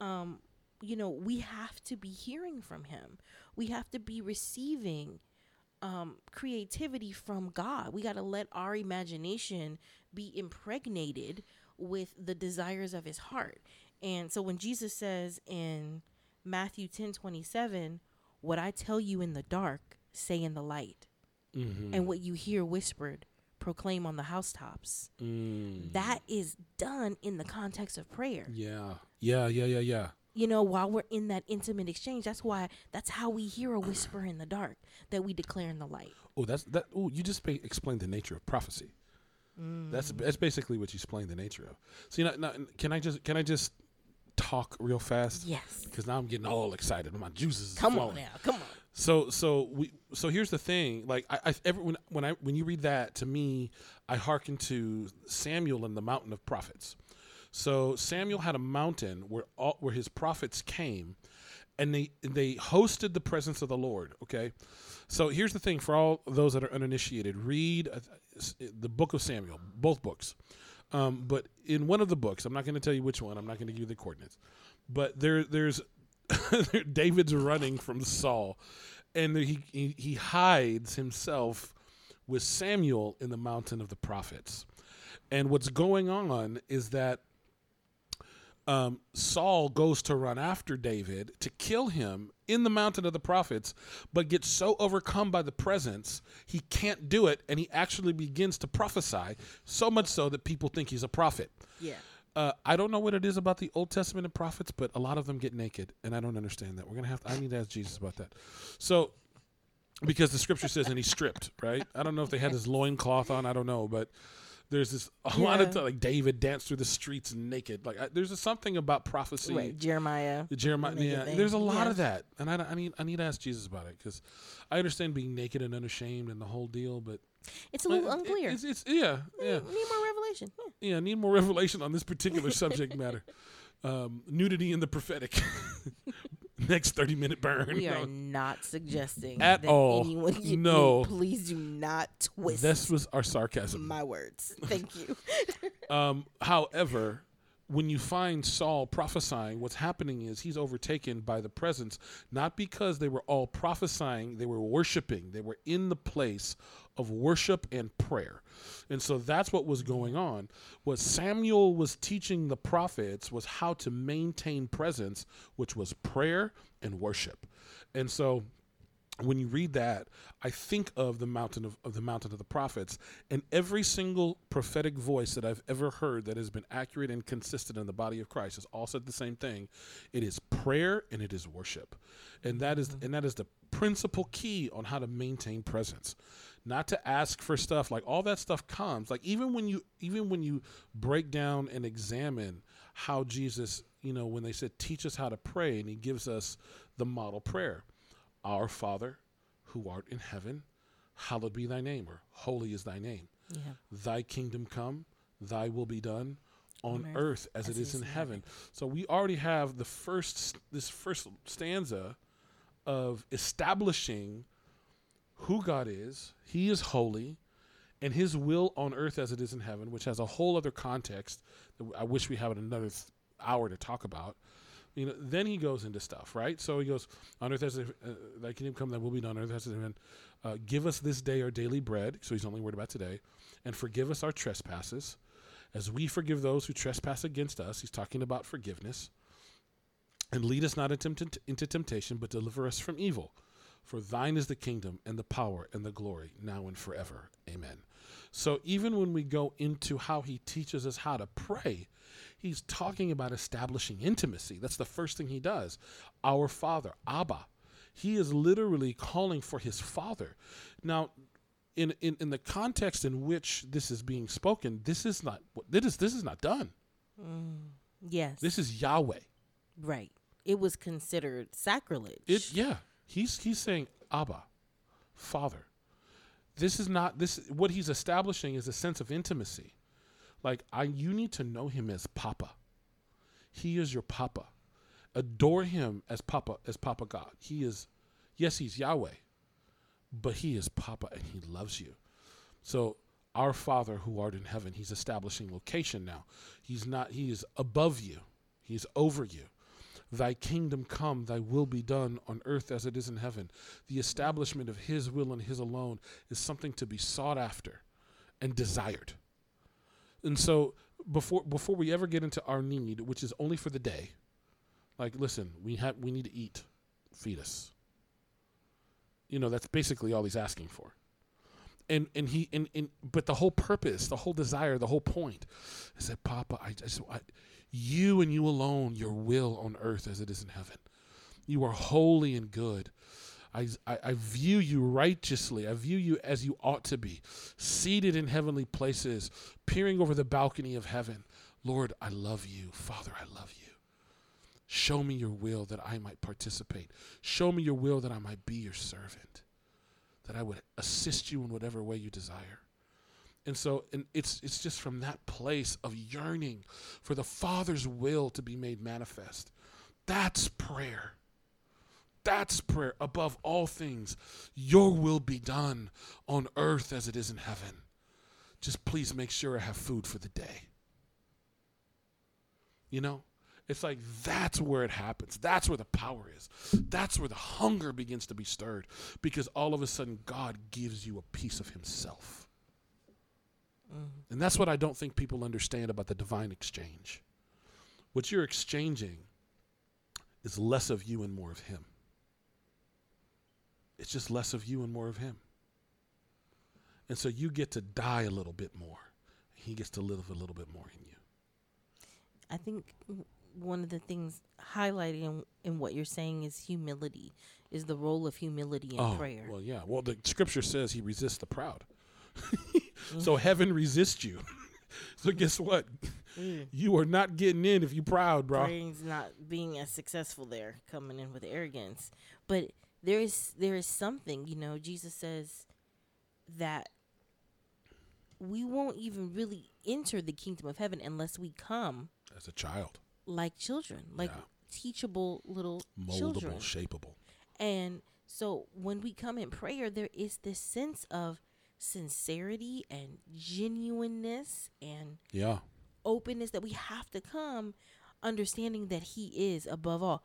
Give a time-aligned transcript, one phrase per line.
[0.00, 0.40] um,
[0.82, 3.18] you know, we have to be hearing from Him.
[3.56, 5.20] We have to be receiving
[5.80, 7.92] um, creativity from God.
[7.94, 9.78] We got to let our imagination
[10.12, 11.42] be impregnated
[11.78, 13.60] with the desires of His heart.
[14.02, 16.02] And so when Jesus says in
[16.44, 18.00] Matthew ten twenty seven,
[18.44, 21.06] "What I tell you in the dark, say in the light."
[21.54, 21.94] Mhm.
[21.94, 23.26] and what you hear whispered
[23.60, 25.92] proclaim on the housetops Mm.
[25.92, 28.94] that is done in the context of prayer Yeah.
[29.20, 29.46] Yeah.
[29.46, 29.64] Yeah.
[29.66, 29.78] Yeah.
[29.78, 30.10] Yeah.
[30.34, 33.78] you know while we're in that intimate exchange that's why that's how we hear a
[33.78, 34.76] whisper in the dark
[35.10, 36.86] that we declare in the light Oh, that's that.
[36.92, 38.90] Oh, you just ba- explained the nature of prophecy.
[39.56, 40.18] That's Mm.
[40.18, 41.76] that's basically what you explained the nature of.
[42.08, 43.72] So you know, now, can I just can I just
[44.36, 45.46] talk real fast?
[45.46, 47.12] yes Because now I'm getting all excited.
[47.12, 47.72] My juices.
[47.72, 48.16] is come on flowing.
[48.16, 48.60] now come on
[48.92, 51.06] So so we so here's the thing.
[51.06, 53.70] Like I, I every when, when I when you read that to me,
[54.08, 56.96] I hearken to Samuel and the mountain of prophets.
[57.50, 61.16] So Samuel had a mountain where all, where his prophets came,
[61.78, 64.14] and they they hosted the presence of the Lord.
[64.22, 64.52] Okay,
[65.08, 68.00] so here's the thing for all those that are uninitiated: read uh,
[68.80, 70.34] the book of Samuel, both books.
[70.94, 73.36] Um, but in one of the books, I'm not going to tell you which one.
[73.36, 74.38] I'm not going to give you the coordinates.
[74.88, 75.80] But there there's
[76.92, 78.56] David's running from Saul,
[79.14, 81.74] and he, he he hides himself
[82.28, 84.66] with Samuel in the mountain of the prophets.
[85.32, 87.20] And what's going on is that
[88.66, 93.20] um, Saul goes to run after David to kill him in the mountain of the
[93.20, 93.74] prophets,
[94.12, 98.58] but gets so overcome by the presence, he can't do it, and he actually begins
[98.58, 101.50] to prophesy, so much so that people think he's a prophet.
[101.80, 101.94] Yeah.
[102.36, 104.98] Uh, I don't know what it is about the Old Testament and prophets, but a
[104.98, 106.88] lot of them get naked, and I don't understand that.
[106.88, 107.30] We're gonna have to.
[107.30, 108.34] I need to ask Jesus about that.
[108.78, 109.12] So,
[110.04, 111.84] because the Scripture says, and he stripped, right?
[111.94, 113.46] I don't know if they had his loincloth on.
[113.46, 114.10] I don't know, but
[114.70, 117.86] there's this a lot of like David danced through the streets naked.
[117.86, 119.54] Like I, there's a, something about prophecy.
[119.54, 119.78] Right.
[119.78, 120.46] Jeremiah.
[120.48, 121.36] The Jeremiah, yeah, thing.
[121.36, 121.90] there's a lot Yeah.
[121.90, 124.22] of that, and I, I need I need to ask Jesus about it because
[124.70, 127.20] I understand being naked and unashamed and the whole deal, but
[127.72, 128.50] It's a little uh, it- unclear.
[128.50, 130.52] It's, it's yeah, yeah, We need more revelation.
[130.80, 130.90] Yeah.
[130.90, 130.96] yeah.
[130.96, 133.22] I need more revelation on this particular subject matter.
[133.86, 135.38] Um, nudity in the prophetic.
[136.68, 137.68] Next thirty minute burn.
[137.74, 138.02] We No.
[138.02, 140.02] are not suggesting At that all.
[140.04, 141.04] Anyone get No.
[141.04, 143.86] please do not twist This was our sarcasm.
[143.86, 144.54] my words.
[144.64, 145.16] Thank you.
[145.90, 147.22] Um, however,
[147.66, 151.98] when you find Saul prophesying, what's happening is he's overtaken by the presence,
[152.32, 155.30] not because they were all prophesying, they were worshiping.
[155.32, 156.56] They were in the place
[156.96, 158.42] of worship and prayer.
[158.90, 160.48] And so that's what was going on.
[160.84, 167.00] What Samuel was teaching the prophets was how to maintain presence, which was prayer and
[167.00, 167.46] worship.
[167.94, 168.44] And so
[169.22, 170.08] when you read that,
[170.42, 172.98] I think of the mountain of, of the mountain of the prophets,
[173.30, 177.78] and every single prophetic voice that I've ever heard that has been accurate and consistent
[177.78, 179.68] in the body of Christ has all said the same thing.
[180.12, 181.94] It is prayer and it is worship,
[182.42, 186.16] and that is and that is the principal key on how to maintain presence.
[186.66, 190.30] Not to ask for stuff like all that stuff comes like even when you even
[190.30, 190.62] when you
[190.94, 192.62] break down and examine
[192.94, 196.26] how Jesus you know when they said teach us how to pray and he gives
[196.26, 196.56] us
[196.96, 197.84] the model prayer
[198.44, 199.18] our Father,
[199.64, 200.62] who art in heaven,
[201.14, 203.28] hallowed be thy name, or holy is thy name.
[203.50, 203.58] Yeah.
[203.90, 205.06] Thy kingdom come,
[205.40, 206.36] thy will be done
[206.82, 208.44] on, On earth, as, it is in heaven.
[208.72, 212.16] So we already have the first this first stanza
[212.86, 214.44] of establishing
[215.34, 216.32] who God is.
[216.44, 217.38] He is holy,
[218.00, 220.70] and His will on earth as it is in heaven, which has a whole other
[220.70, 221.42] context
[221.78, 223.04] that I wish we had another th-
[223.44, 224.36] hour to talk about.
[224.94, 226.60] You know, then he goes into stuff, right?
[226.60, 227.08] So he goes,
[227.40, 227.84] "On earth as uh,
[228.40, 229.96] thy kingdom come, that will be done on earth as it is in heaven.
[230.44, 233.20] Uh, give us this day our daily bread." So he's only worried about today,
[233.64, 235.16] and forgive us our trespasses,
[235.74, 237.80] as we forgive those who trespass against us.
[237.80, 239.10] He's talking about forgiveness.
[240.32, 243.32] And lead us not into temptation, but deliver us from evil.
[243.84, 247.30] For thine is the kingdom and the power and the glory, now and forever.
[247.48, 247.82] Amen.
[248.30, 251.88] So even when we go into how he teaches us how to pray,
[252.38, 254.58] he's talking about establishing intimacy.
[254.60, 255.78] That's the first thing he does.
[256.24, 257.46] Our Father, Abba.
[257.92, 260.34] He is literally calling for his Father.
[260.82, 261.10] Now,
[261.76, 265.84] in, in, in the context in which this is being spoken, this is not this
[265.84, 266.70] is this is not done.
[267.20, 267.68] Mm,
[268.08, 268.40] yes.
[268.40, 269.20] This is Yahweh.
[269.80, 270.10] right.
[270.44, 272.22] It was considered sacrilege.
[272.26, 272.76] It yeah.
[273.06, 274.44] He's he's saying Abba,
[275.14, 275.66] Father.
[276.56, 279.74] This is not this what he's establishing is a sense of intimacy.
[280.42, 282.50] Like I you need to know him as Papa.
[283.50, 284.46] He is your Papa.
[285.14, 287.30] Adore him as Papa as Papa God.
[287.38, 287.86] He is
[288.36, 289.14] yes, he's Yahweh,
[290.12, 291.94] but he is Papa and he loves you.
[292.62, 292.96] So
[293.34, 296.24] our Father who art in heaven, he's establishing location now.
[296.62, 298.20] He's not he is above you.
[298.62, 299.44] He's over you.
[300.12, 303.50] Thy kingdom come, thy will be done on earth as it is in heaven.
[303.88, 305.98] The establishment of his will and his alone
[306.30, 307.80] is something to be sought after
[308.40, 309.14] and desired.
[310.22, 310.74] And so
[311.10, 314.10] before before we ever get into our need, which is only for the day,
[314.98, 316.64] like listen, we have we need to eat,
[317.12, 317.72] feed us.
[319.28, 320.94] You know, that's basically all he's asking for.
[321.88, 325.46] And and he and, and but the whole purpose, the whole desire, the whole point
[325.98, 327.20] is that Papa, I just I,
[327.74, 330.76] you and you alone, your will on earth as it is in heaven.
[331.46, 332.90] You are holy and good.
[333.52, 335.66] I, I, I view you righteously.
[335.66, 337.20] I view you as you ought to be,
[337.56, 339.30] seated in heavenly places,
[339.66, 341.24] peering over the balcony of heaven.
[341.64, 342.68] Lord, I love you.
[342.72, 343.72] Father, I love you.
[344.66, 346.90] Show me your will that I might participate.
[347.22, 349.42] Show me your will that I might be your servant,
[350.26, 352.60] that I would assist you in whatever way you desire.
[353.46, 356.64] And so and it's it's just from that place of yearning
[357.02, 359.52] for the Father's will to be made manifest.
[360.06, 361.12] That's prayer.
[362.24, 364.16] That's prayer above all things.
[364.54, 365.90] Your will be done
[366.26, 367.82] on earth as it is in heaven.
[368.62, 370.68] Just please make sure I have food for the day.
[372.88, 373.24] You know?
[373.68, 375.38] It's like that's where it happens.
[375.38, 376.48] That's where the power is.
[376.72, 378.86] That's where the hunger begins to be stirred
[379.22, 382.43] because all of a sudden God gives you a piece of Himself.
[383.94, 384.32] Mm-hmm.
[384.32, 387.22] And that's what I don't think people understand about the divine exchange.
[388.12, 389.18] What you're exchanging
[390.42, 391.84] is less of you and more of Him.
[393.98, 395.36] It's just less of you and more of Him.
[397.08, 398.98] And so you get to die a little bit more.
[399.54, 401.16] He gets to live a little bit more in you.
[402.50, 402.94] I think
[403.58, 404.40] one of the things
[404.74, 407.34] highlighted in, in what you're saying is humility,
[407.70, 409.46] is the role of humility in oh, prayer.
[409.48, 409.80] Oh, Well, yeah.
[409.86, 411.84] Well, the scripture says he resists the proud.
[413.18, 414.40] so heaven resists you.
[415.16, 415.86] so guess what?
[416.38, 416.66] Mm.
[416.72, 418.64] You are not getting in if you're proud, bro.
[418.64, 422.10] Praying's not being as successful there, coming in with arrogance.
[422.46, 422.72] But
[423.02, 425.66] there is there is something, you know, Jesus says
[426.58, 426.88] that
[428.38, 432.98] we won't even really enter the kingdom of heaven unless we come As a child,
[433.26, 434.42] like children, like Yeah.
[434.70, 436.58] teachable little moldable, children.
[436.58, 437.14] shapeable.
[437.60, 441.40] And so when we come in prayer, there is this sense of
[441.84, 445.58] sincerity and genuineness and Yeah.
[446.04, 447.74] openness that we have to come
[448.22, 450.24] understanding that He is above all.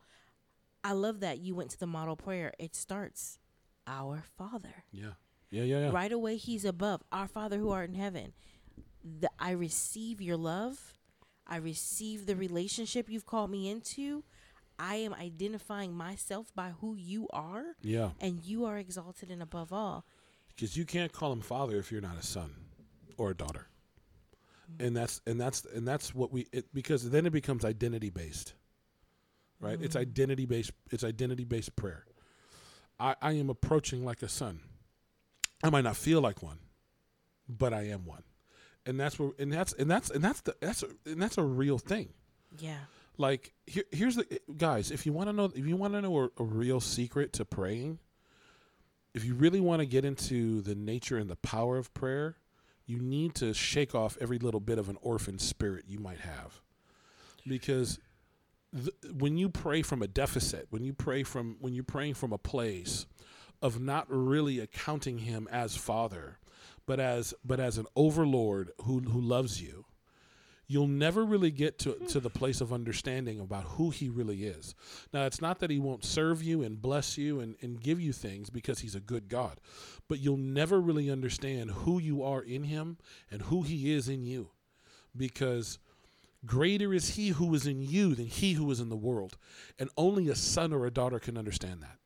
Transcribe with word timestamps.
I 0.82 0.92
love 0.92 1.20
that 1.20 1.38
you 1.38 1.54
went 1.54 1.70
to 1.72 1.78
the 1.78 1.86
model 1.86 2.16
prayer. 2.16 2.52
It 2.58 2.74
starts, 2.74 3.38
Our 3.86 4.22
Father. 4.36 4.84
Yeah. 4.90 5.12
Yeah. 5.50 5.64
Yeah. 5.64 5.78
Yeah. 5.80 5.90
Right 5.90 6.12
away, 6.12 6.36
He's 6.36 6.64
above. 6.64 7.02
Our 7.12 7.28
Father 7.28 7.58
who 7.58 7.70
art 7.70 7.88
in 7.90 7.94
heaven. 7.96 8.32
The, 9.04 9.30
I 9.38 9.50
receive 9.52 10.20
your 10.20 10.36
love. 10.36 10.94
I 11.46 11.56
receive 11.56 12.26
the 12.26 12.36
relationship 12.36 13.10
you've 13.10 13.26
called 13.26 13.50
me 13.50 13.68
into. 13.68 14.24
I 14.78 14.94
am 14.96 15.12
identifying 15.12 15.92
myself 15.94 16.54
by 16.54 16.70
who 16.80 16.94
you 16.94 17.28
are 17.30 17.76
Yeah. 17.82 18.12
and 18.20 18.42
you 18.44 18.64
are 18.64 18.78
exalted 18.78 19.30
and 19.30 19.42
above 19.42 19.72
all. 19.72 20.06
Because 20.60 20.76
you 20.76 20.84
can't 20.84 21.10
call 21.10 21.32
him 21.32 21.40
father 21.40 21.78
if 21.78 21.90
you're 21.90 22.02
not 22.02 22.18
a 22.18 22.22
son 22.22 22.54
or 23.16 23.30
a 23.30 23.34
daughter. 23.34 23.66
And 24.78 24.94
that's 24.94 25.22
and 25.26 25.40
that's 25.40 25.64
and 25.64 25.88
that's 25.88 26.14
what 26.14 26.30
we 26.30 26.48
it, 26.52 26.66
because 26.74 27.08
then 27.08 27.24
it 27.24 27.30
becomes 27.30 27.64
identity 27.64 28.10
based. 28.10 28.52
Right? 29.58 29.78
It's 29.80 29.94
mm-hmm. 29.94 30.02
identity 30.02 30.44
based 30.44 30.72
it's 30.90 31.02
identity 31.02 31.44
based 31.44 31.76
prayer. 31.76 32.04
I, 32.98 33.16
I 33.22 33.32
am 33.32 33.48
approaching 33.48 34.04
like 34.04 34.20
a 34.20 34.28
son. 34.28 34.60
I 35.64 35.70
might 35.70 35.84
not 35.84 35.96
feel 35.96 36.20
like 36.20 36.42
one, 36.42 36.58
but 37.48 37.72
I 37.72 37.84
am 37.84 38.04
one. 38.04 38.22
And 38.84 39.00
that's 39.00 39.18
where 39.18 39.30
and 39.38 39.50
that's 39.50 39.72
and 39.72 39.90
that's 39.90 40.10
and 40.10 40.22
that's 40.22 40.42
the 40.42 40.54
that's 40.60 40.82
a, 40.82 40.88
and 41.06 41.22
that's 41.22 41.38
a 41.38 41.42
real 41.42 41.78
thing. 41.78 42.10
Yeah. 42.58 42.80
Like 43.16 43.54
here, 43.66 43.84
here's 43.92 44.16
the 44.16 44.40
guys. 44.58 44.90
If 44.90 45.06
you 45.06 45.14
want 45.14 45.30
to 45.30 45.32
know, 45.32 45.46
if 45.54 45.66
you 45.66 45.76
want 45.76 45.94
to 45.94 46.02
know 46.02 46.18
a, 46.18 46.42
a 46.42 46.44
real 46.44 46.80
secret 46.80 47.32
to 47.34 47.46
praying, 47.46 47.98
if 49.14 49.24
you 49.24 49.34
really 49.34 49.60
want 49.60 49.80
to 49.80 49.86
get 49.86 50.04
into 50.04 50.60
the 50.60 50.74
nature 50.74 51.18
and 51.18 51.28
the 51.28 51.36
power 51.36 51.76
of 51.76 51.92
prayer, 51.94 52.36
you 52.86 52.98
need 52.98 53.34
to 53.36 53.54
shake 53.54 53.94
off 53.94 54.16
every 54.20 54.38
little 54.38 54.60
bit 54.60 54.78
of 54.78 54.88
an 54.88 54.96
orphan 55.02 55.38
spirit 55.38 55.84
you 55.88 55.98
might 55.98 56.20
have, 56.20 56.60
because 57.46 57.98
th- 58.74 58.94
when 59.12 59.36
you 59.36 59.48
pray 59.48 59.82
from 59.82 60.02
a 60.02 60.08
deficit, 60.08 60.66
when 60.70 60.84
you 60.84 60.92
pray 60.92 61.22
from 61.22 61.56
when 61.60 61.72
you're 61.72 61.84
praying 61.84 62.14
from 62.14 62.32
a 62.32 62.38
place 62.38 63.06
of 63.62 63.80
not 63.80 64.06
really 64.08 64.58
accounting 64.58 65.18
him 65.18 65.48
as 65.52 65.76
father, 65.76 66.38
but 66.86 66.98
as 66.98 67.34
but 67.44 67.60
as 67.60 67.78
an 67.78 67.86
overlord 67.94 68.72
who 68.82 69.00
who 69.00 69.20
loves 69.20 69.60
you 69.62 69.84
you'll 70.70 70.86
never 70.86 71.24
really 71.24 71.50
get 71.50 71.80
to, 71.80 71.90
hmm. 71.90 72.06
to 72.06 72.20
the 72.20 72.30
place 72.30 72.60
of 72.60 72.72
understanding 72.72 73.40
about 73.40 73.64
who 73.64 73.90
he 73.90 74.08
really 74.08 74.44
is. 74.44 74.76
Now, 75.12 75.26
it's 75.26 75.40
not 75.40 75.58
that 75.58 75.70
he 75.70 75.80
won't 75.80 76.04
serve 76.04 76.44
you 76.44 76.62
and 76.62 76.80
bless 76.80 77.18
you 77.18 77.40
and, 77.40 77.56
and 77.60 77.82
give 77.82 78.00
you 78.00 78.12
things 78.12 78.50
because 78.50 78.78
he's 78.78 78.94
a 78.94 79.00
good 79.00 79.28
God, 79.28 79.60
but 80.08 80.20
you'll 80.20 80.36
never 80.36 80.80
really 80.80 81.10
understand 81.10 81.72
who 81.72 81.98
you 81.98 82.22
are 82.22 82.40
in 82.40 82.62
him 82.62 82.98
and 83.32 83.42
who 83.42 83.62
he 83.62 83.92
is 83.92 84.08
in 84.08 84.22
you 84.22 84.50
because 85.16 85.80
greater 86.46 86.94
is 86.94 87.16
he 87.16 87.30
who 87.30 87.52
is 87.52 87.66
in 87.66 87.82
you 87.82 88.14
than 88.14 88.26
he 88.26 88.52
who 88.52 88.70
is 88.70 88.78
in 88.78 88.90
the 88.90 88.96
world. 88.96 89.36
And 89.76 89.90
only 89.96 90.28
a 90.28 90.36
son 90.36 90.72
or 90.72 90.86
a 90.86 90.92
daughter 90.92 91.18
can 91.18 91.36
understand 91.36 91.82
that 91.82 91.99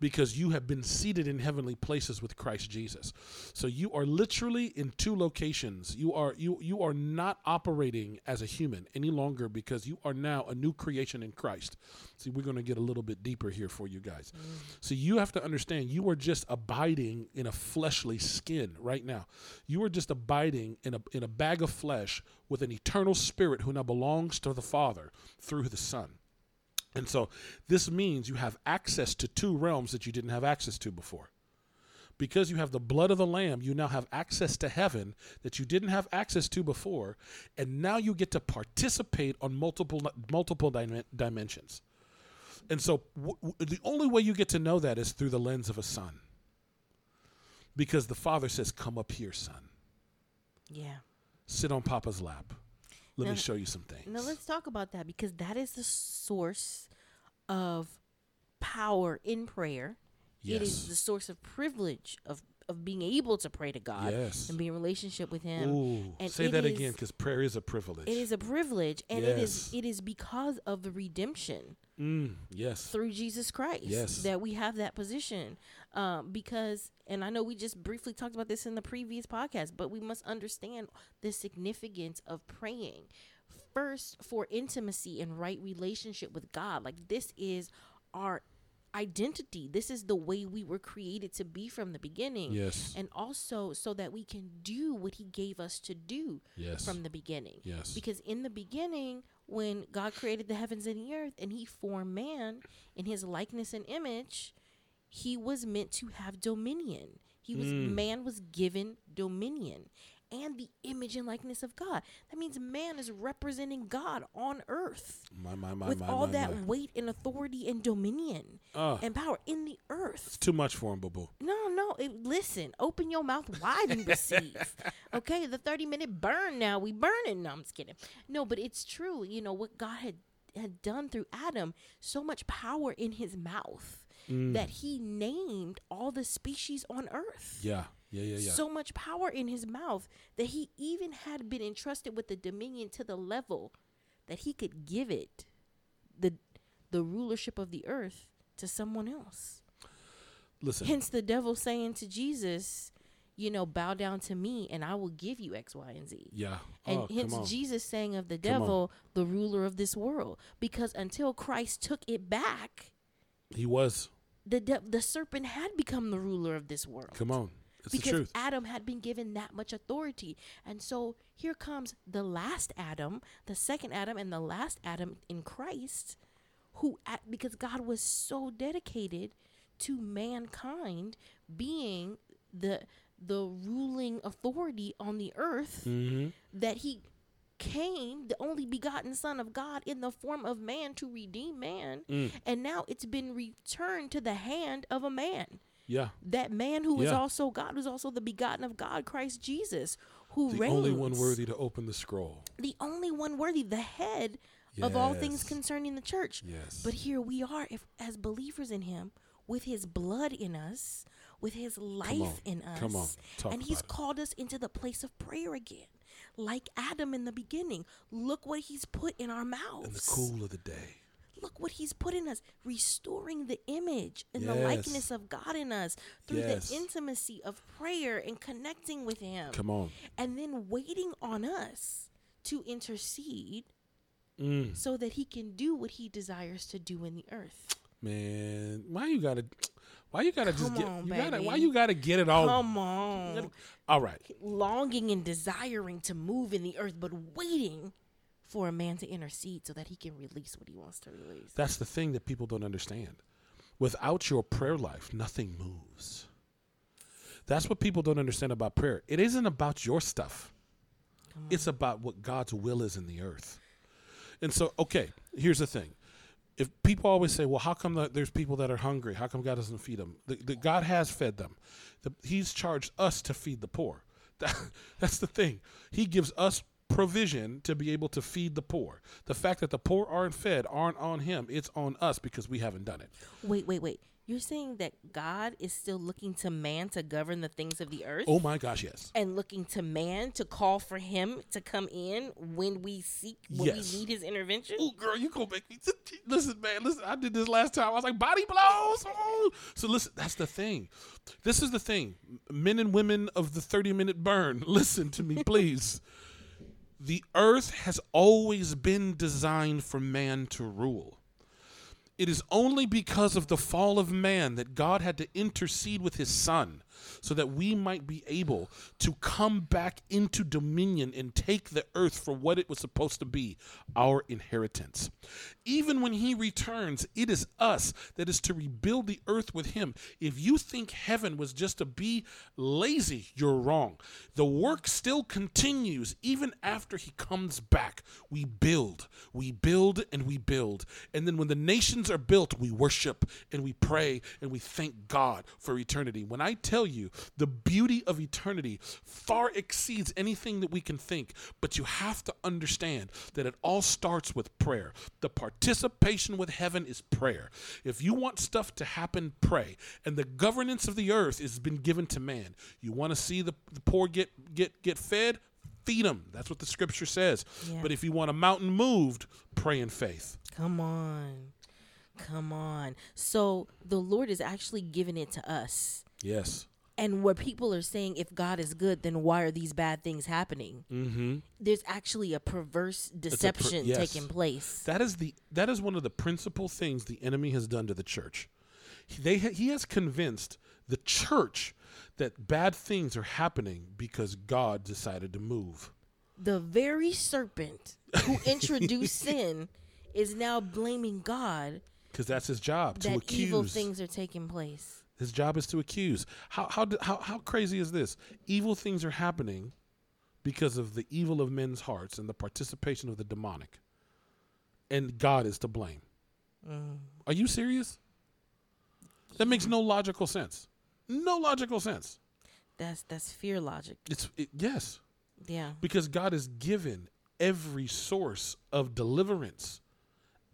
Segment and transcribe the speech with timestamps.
[0.00, 3.12] because you have been seated in heavenly places with Christ Jesus.
[3.52, 5.96] So you are literally in two locations.
[5.96, 10.14] You are you you are not operating as a human any longer because you are
[10.14, 11.76] now a new creation in Christ.
[12.16, 14.32] See, we're going to get a little bit deeper here for you guys.
[14.36, 14.40] Mm.
[14.80, 19.26] So you have to understand you are just abiding in a fleshly skin right now.
[19.66, 23.62] You are just abiding in a in a bag of flesh with an eternal spirit
[23.62, 26.10] who now belongs to the Father through the Son.
[26.98, 27.28] And so
[27.68, 31.30] this means you have access to two realms that you didn't have access to before.
[32.18, 35.60] Because you have the blood of the Lamb, you now have access to heaven that
[35.60, 37.16] you didn't have access to before,
[37.56, 41.82] and now you get to participate on multiple multiple dim- dimensions.
[42.68, 45.38] And so w- w- the only way you get to know that is through the
[45.38, 46.18] lens of a son.
[47.76, 49.68] Because the father says, "Come up here, son.
[50.68, 50.96] Yeah.
[51.46, 52.54] Sit on papa's lap.
[53.18, 55.84] Let me show you some things." Now let's talk about that because that is the
[55.84, 56.88] source
[57.48, 57.88] of
[58.60, 59.96] power in prayer.
[60.42, 60.56] Yes.
[60.56, 64.50] It is the source of privilege of of being able to pray to God Yes.
[64.50, 65.70] and be in relationship with Him.
[65.70, 68.06] Ooh, and say that is- again because prayer is a privilege.
[68.06, 72.86] It is a privilege, and it is it is because of the redemption Mm, yes.
[72.90, 74.22] through Jesus Christ Yes.
[74.22, 75.56] that we have that position.
[75.98, 79.72] Um, because, and I know we just briefly talked about this in the previous podcast,
[79.76, 80.88] but we must understand
[81.22, 83.02] the significance of praying
[83.74, 86.84] first for intimacy and right relationship with God.
[86.84, 87.68] Like this is
[88.14, 88.42] our
[88.94, 89.68] identity.
[89.70, 92.52] This is the way we were created to be from the beginning.
[92.52, 92.94] Yes.
[92.96, 96.84] And also so that we can do what he gave us to do Yes.
[96.84, 97.60] from the beginning.
[97.64, 97.92] Yes.
[97.92, 102.14] Because in the beginning, when God created the heavens and the earth and he formed
[102.14, 102.60] man
[102.96, 104.54] in his likeness and image,
[105.08, 107.18] he was meant to have dominion.
[107.40, 107.94] He was Mm.
[107.94, 109.88] man was given dominion
[110.30, 112.02] and the image and likeness of God.
[112.30, 116.66] That means man is representing God on earth My, my, my, with my, all that
[116.66, 120.24] weight and authority and dominion Ah, and power in the earth.
[120.26, 121.30] it's too much for him, boo boo.
[121.40, 121.94] No, no.
[121.98, 124.74] It, listen, open your mouth wide and receive.
[125.14, 126.78] okay, the 30 minute burn now.
[126.78, 127.42] We burning.
[127.44, 127.94] No, I'm just kidding.
[128.28, 129.24] No, but it's true.
[129.24, 130.16] You know, what God had
[130.56, 134.52] had done through Adam so much power in his mouth Mm.
[134.52, 137.60] that he named all the species on earth.
[137.62, 137.84] Yeah.
[138.10, 138.22] Yeah.
[138.22, 138.38] Yeah.
[138.38, 138.52] Yeah.
[138.52, 142.88] So much power in his mouth that he even had been entrusted with the dominion
[142.90, 143.72] to the level
[144.26, 145.46] that he could give it
[146.18, 146.34] the
[146.90, 149.62] the rulership of the earth to someone else.
[150.62, 150.86] Listen.
[150.86, 152.90] Hence the devil saying to Jesus,
[153.36, 156.30] you know, bow down to me and I will give you X, Y, and Z.
[156.32, 156.58] yeah.
[156.84, 157.48] And oh, hence.
[157.48, 160.38] Jesus saying of the devil, the ruler of this world.
[160.58, 162.90] Because until Christ took it back,
[163.50, 164.08] he was.
[164.48, 167.14] The de- the serpent had become the ruler of this world.
[167.14, 167.50] Come on.
[167.80, 168.32] It's the because truth.
[168.34, 170.36] Adam had been given that much authority.
[170.66, 175.42] And so here comes the last Adam, the second Adam, and the last Adam in
[175.42, 176.16] Christ,
[176.74, 179.30] who, at, because God was so dedicated
[179.80, 181.16] to mankind
[181.56, 182.18] being
[182.52, 182.80] the
[183.20, 186.28] the ruling authority on the earth Mm-hmm.
[186.54, 187.00] that he
[187.58, 192.02] came the only begotten son of god in the form of man to redeem man
[192.08, 192.30] Mm.
[192.46, 196.10] and now it's been returned to the hand of a man Yeah.
[196.22, 197.18] that man who Yeah.
[197.18, 199.96] also God, who's also the begotten of God, Christ Jesus,
[200.30, 200.74] who The reigns.
[200.74, 202.44] only one worthy to open the scroll.
[202.58, 204.38] The only one worthy, the head
[204.82, 206.42] of all things concerning the church.
[206.46, 206.82] Yes.
[206.84, 209.12] But here we are, if as believers in Him,
[209.46, 211.06] with His blood in us,
[211.40, 213.08] with His life in us, Come on.
[213.38, 213.88] Talk and He's it.
[213.88, 215.86] called us into the place of prayer again,
[216.38, 217.84] like Adam in the beginning.
[218.10, 219.86] Look what He's put in our mouths.
[219.86, 221.02] in the cool of the day.
[221.40, 225.70] Look what he's put in us, restoring the image and the likeness of God in
[225.70, 225.94] us
[226.26, 226.68] through Yes.
[226.68, 229.52] the intimacy of prayer and connecting with him.
[229.52, 229.90] Come on.
[230.16, 232.10] And then waiting on us
[232.42, 233.66] to intercede
[234.40, 234.76] Mm.
[234.76, 237.76] so that he can do what he desires to do in the earth.
[238.02, 239.44] Man, why you gotta?
[240.10, 240.86] Why you gotta just get?
[240.86, 241.42] on, you gotta.
[241.42, 242.46] Why you gotta get it all?
[242.46, 243.50] Come on.
[243.88, 244.20] All right.
[244.40, 247.92] Longing and desiring to move in the earth, but waiting
[248.46, 251.52] for a man to intercede so that he can release what he wants to release.
[251.54, 253.16] That's the thing that people don't understand.
[253.78, 256.26] Without your prayer life, nothing moves.
[257.46, 259.02] That's what people don't understand about prayer.
[259.06, 260.52] It isn't about your stuff.
[261.50, 263.60] It's about what God's will is in the earth.
[264.42, 265.90] And so, okay, here's the thing.
[266.58, 269.14] If people always say, well, how come the, there's people that are hungry?
[269.14, 270.16] How come God doesn't feed them?
[270.26, 271.56] The, the, God has fed them.
[272.02, 274.04] The, he's charged us to feed the poor.
[274.40, 274.54] That,
[275.00, 275.60] that's the thing.
[275.90, 279.02] He gives us provision to be able to feed the poor.
[279.26, 281.48] The fact that the poor aren't fed aren't on him.
[281.50, 283.10] It's on us because we haven't done it.
[283.42, 284.00] Wait, wait, wait.
[284.28, 288.04] You're saying that God is still looking to man to govern the things of the
[288.04, 288.26] earth?
[288.28, 289.10] Oh my gosh, yes.
[289.14, 293.68] And looking to man to call for him to come in when we seek, when
[293.74, 293.90] Yes.
[293.94, 294.76] we need his intervention?
[294.78, 295.78] Oh, girl, you gonna make me
[296.26, 296.82] listen, man.
[296.84, 297.86] Listen, I did this last time.
[297.86, 299.04] I was like, body blows.
[299.08, 299.50] Oh.
[299.74, 300.90] So listen, that's the thing.
[301.42, 302.16] This is the thing.
[302.50, 306.02] Men and women of the thirty-minute burn, listen to me, please.
[307.00, 311.17] the earth has always been designed for man to rule.
[312.18, 316.16] It is only because of the fall of man that God had to intercede with
[316.16, 316.82] his son
[317.20, 322.18] so that we might be able to come back into dominion and take the earth
[322.18, 323.56] for what it was supposed to be
[323.96, 325.10] our inheritance.
[325.64, 329.94] Even when he returns, it is us that is to rebuild the earth with him.
[330.20, 332.24] If you think heaven was just to be
[332.56, 333.98] lazy, you're wrong.
[334.34, 338.02] The work still continues even after he comes back.
[338.30, 340.84] We build, we build, and we build.
[341.12, 345.08] And then when the nations are built, we worship and we pray and we thank
[345.08, 346.24] God for eternity.
[346.24, 351.32] When I tell you the beauty of eternity far exceeds anything that we can think,
[351.60, 354.92] but you have to understand that it all starts with prayer.
[355.20, 357.50] The participation with heaven is prayer.
[357.84, 359.76] If you want stuff to happen, pray.
[360.04, 362.54] And the governance of the earth has been given to man.
[362.80, 365.38] You want to see the, the poor get get get fed?
[365.84, 366.26] Feed them.
[366.32, 367.46] That's what the scripture says.
[367.66, 367.80] Yeah.
[367.80, 369.24] But if you want a mountain moved,
[369.54, 370.36] pray in faith.
[370.54, 371.52] Come on.
[372.18, 372.94] Come on.
[373.14, 376.04] So the Lord is actually giving it to us.
[376.22, 376.66] Yes.
[376.98, 380.26] And where people are saying, if God is good, then why are these bad things
[380.26, 380.84] happening?
[380.92, 381.36] Mm-hmm.
[381.60, 383.96] There's actually a perverse a per- deception yes.
[383.98, 384.82] taking place.
[384.84, 387.94] That is the that is one of the principal things the enemy has done to
[387.94, 388.48] the church.
[389.06, 390.58] He, they ha- he has convinced
[390.88, 391.74] the church
[392.16, 395.92] that bad things are happening because God decided to move.
[396.36, 399.68] the very serpent who introduced sin
[400.14, 401.80] is now blaming God
[402.10, 403.40] Because that's his job to that accuse.
[403.48, 404.97] evil things are taking place.
[405.18, 406.26] His job is to accuse.
[406.50, 408.16] How how how how crazy is this?
[408.46, 409.72] Evil things are happening
[410.44, 413.80] because of the evil of men's hearts and the participation of the demonic.
[414.90, 416.00] And God is to blame.
[416.68, 416.98] Mm.
[417.26, 417.98] Are you serious?
[419.36, 420.68] That makes no logical sense.
[421.08, 422.18] No logical sense.
[422.76, 423.96] That's that's fear logic.
[424.08, 425.00] It's it, yes,
[425.46, 425.72] Yeah.
[425.80, 427.08] because God has given
[427.40, 429.80] every source of deliverance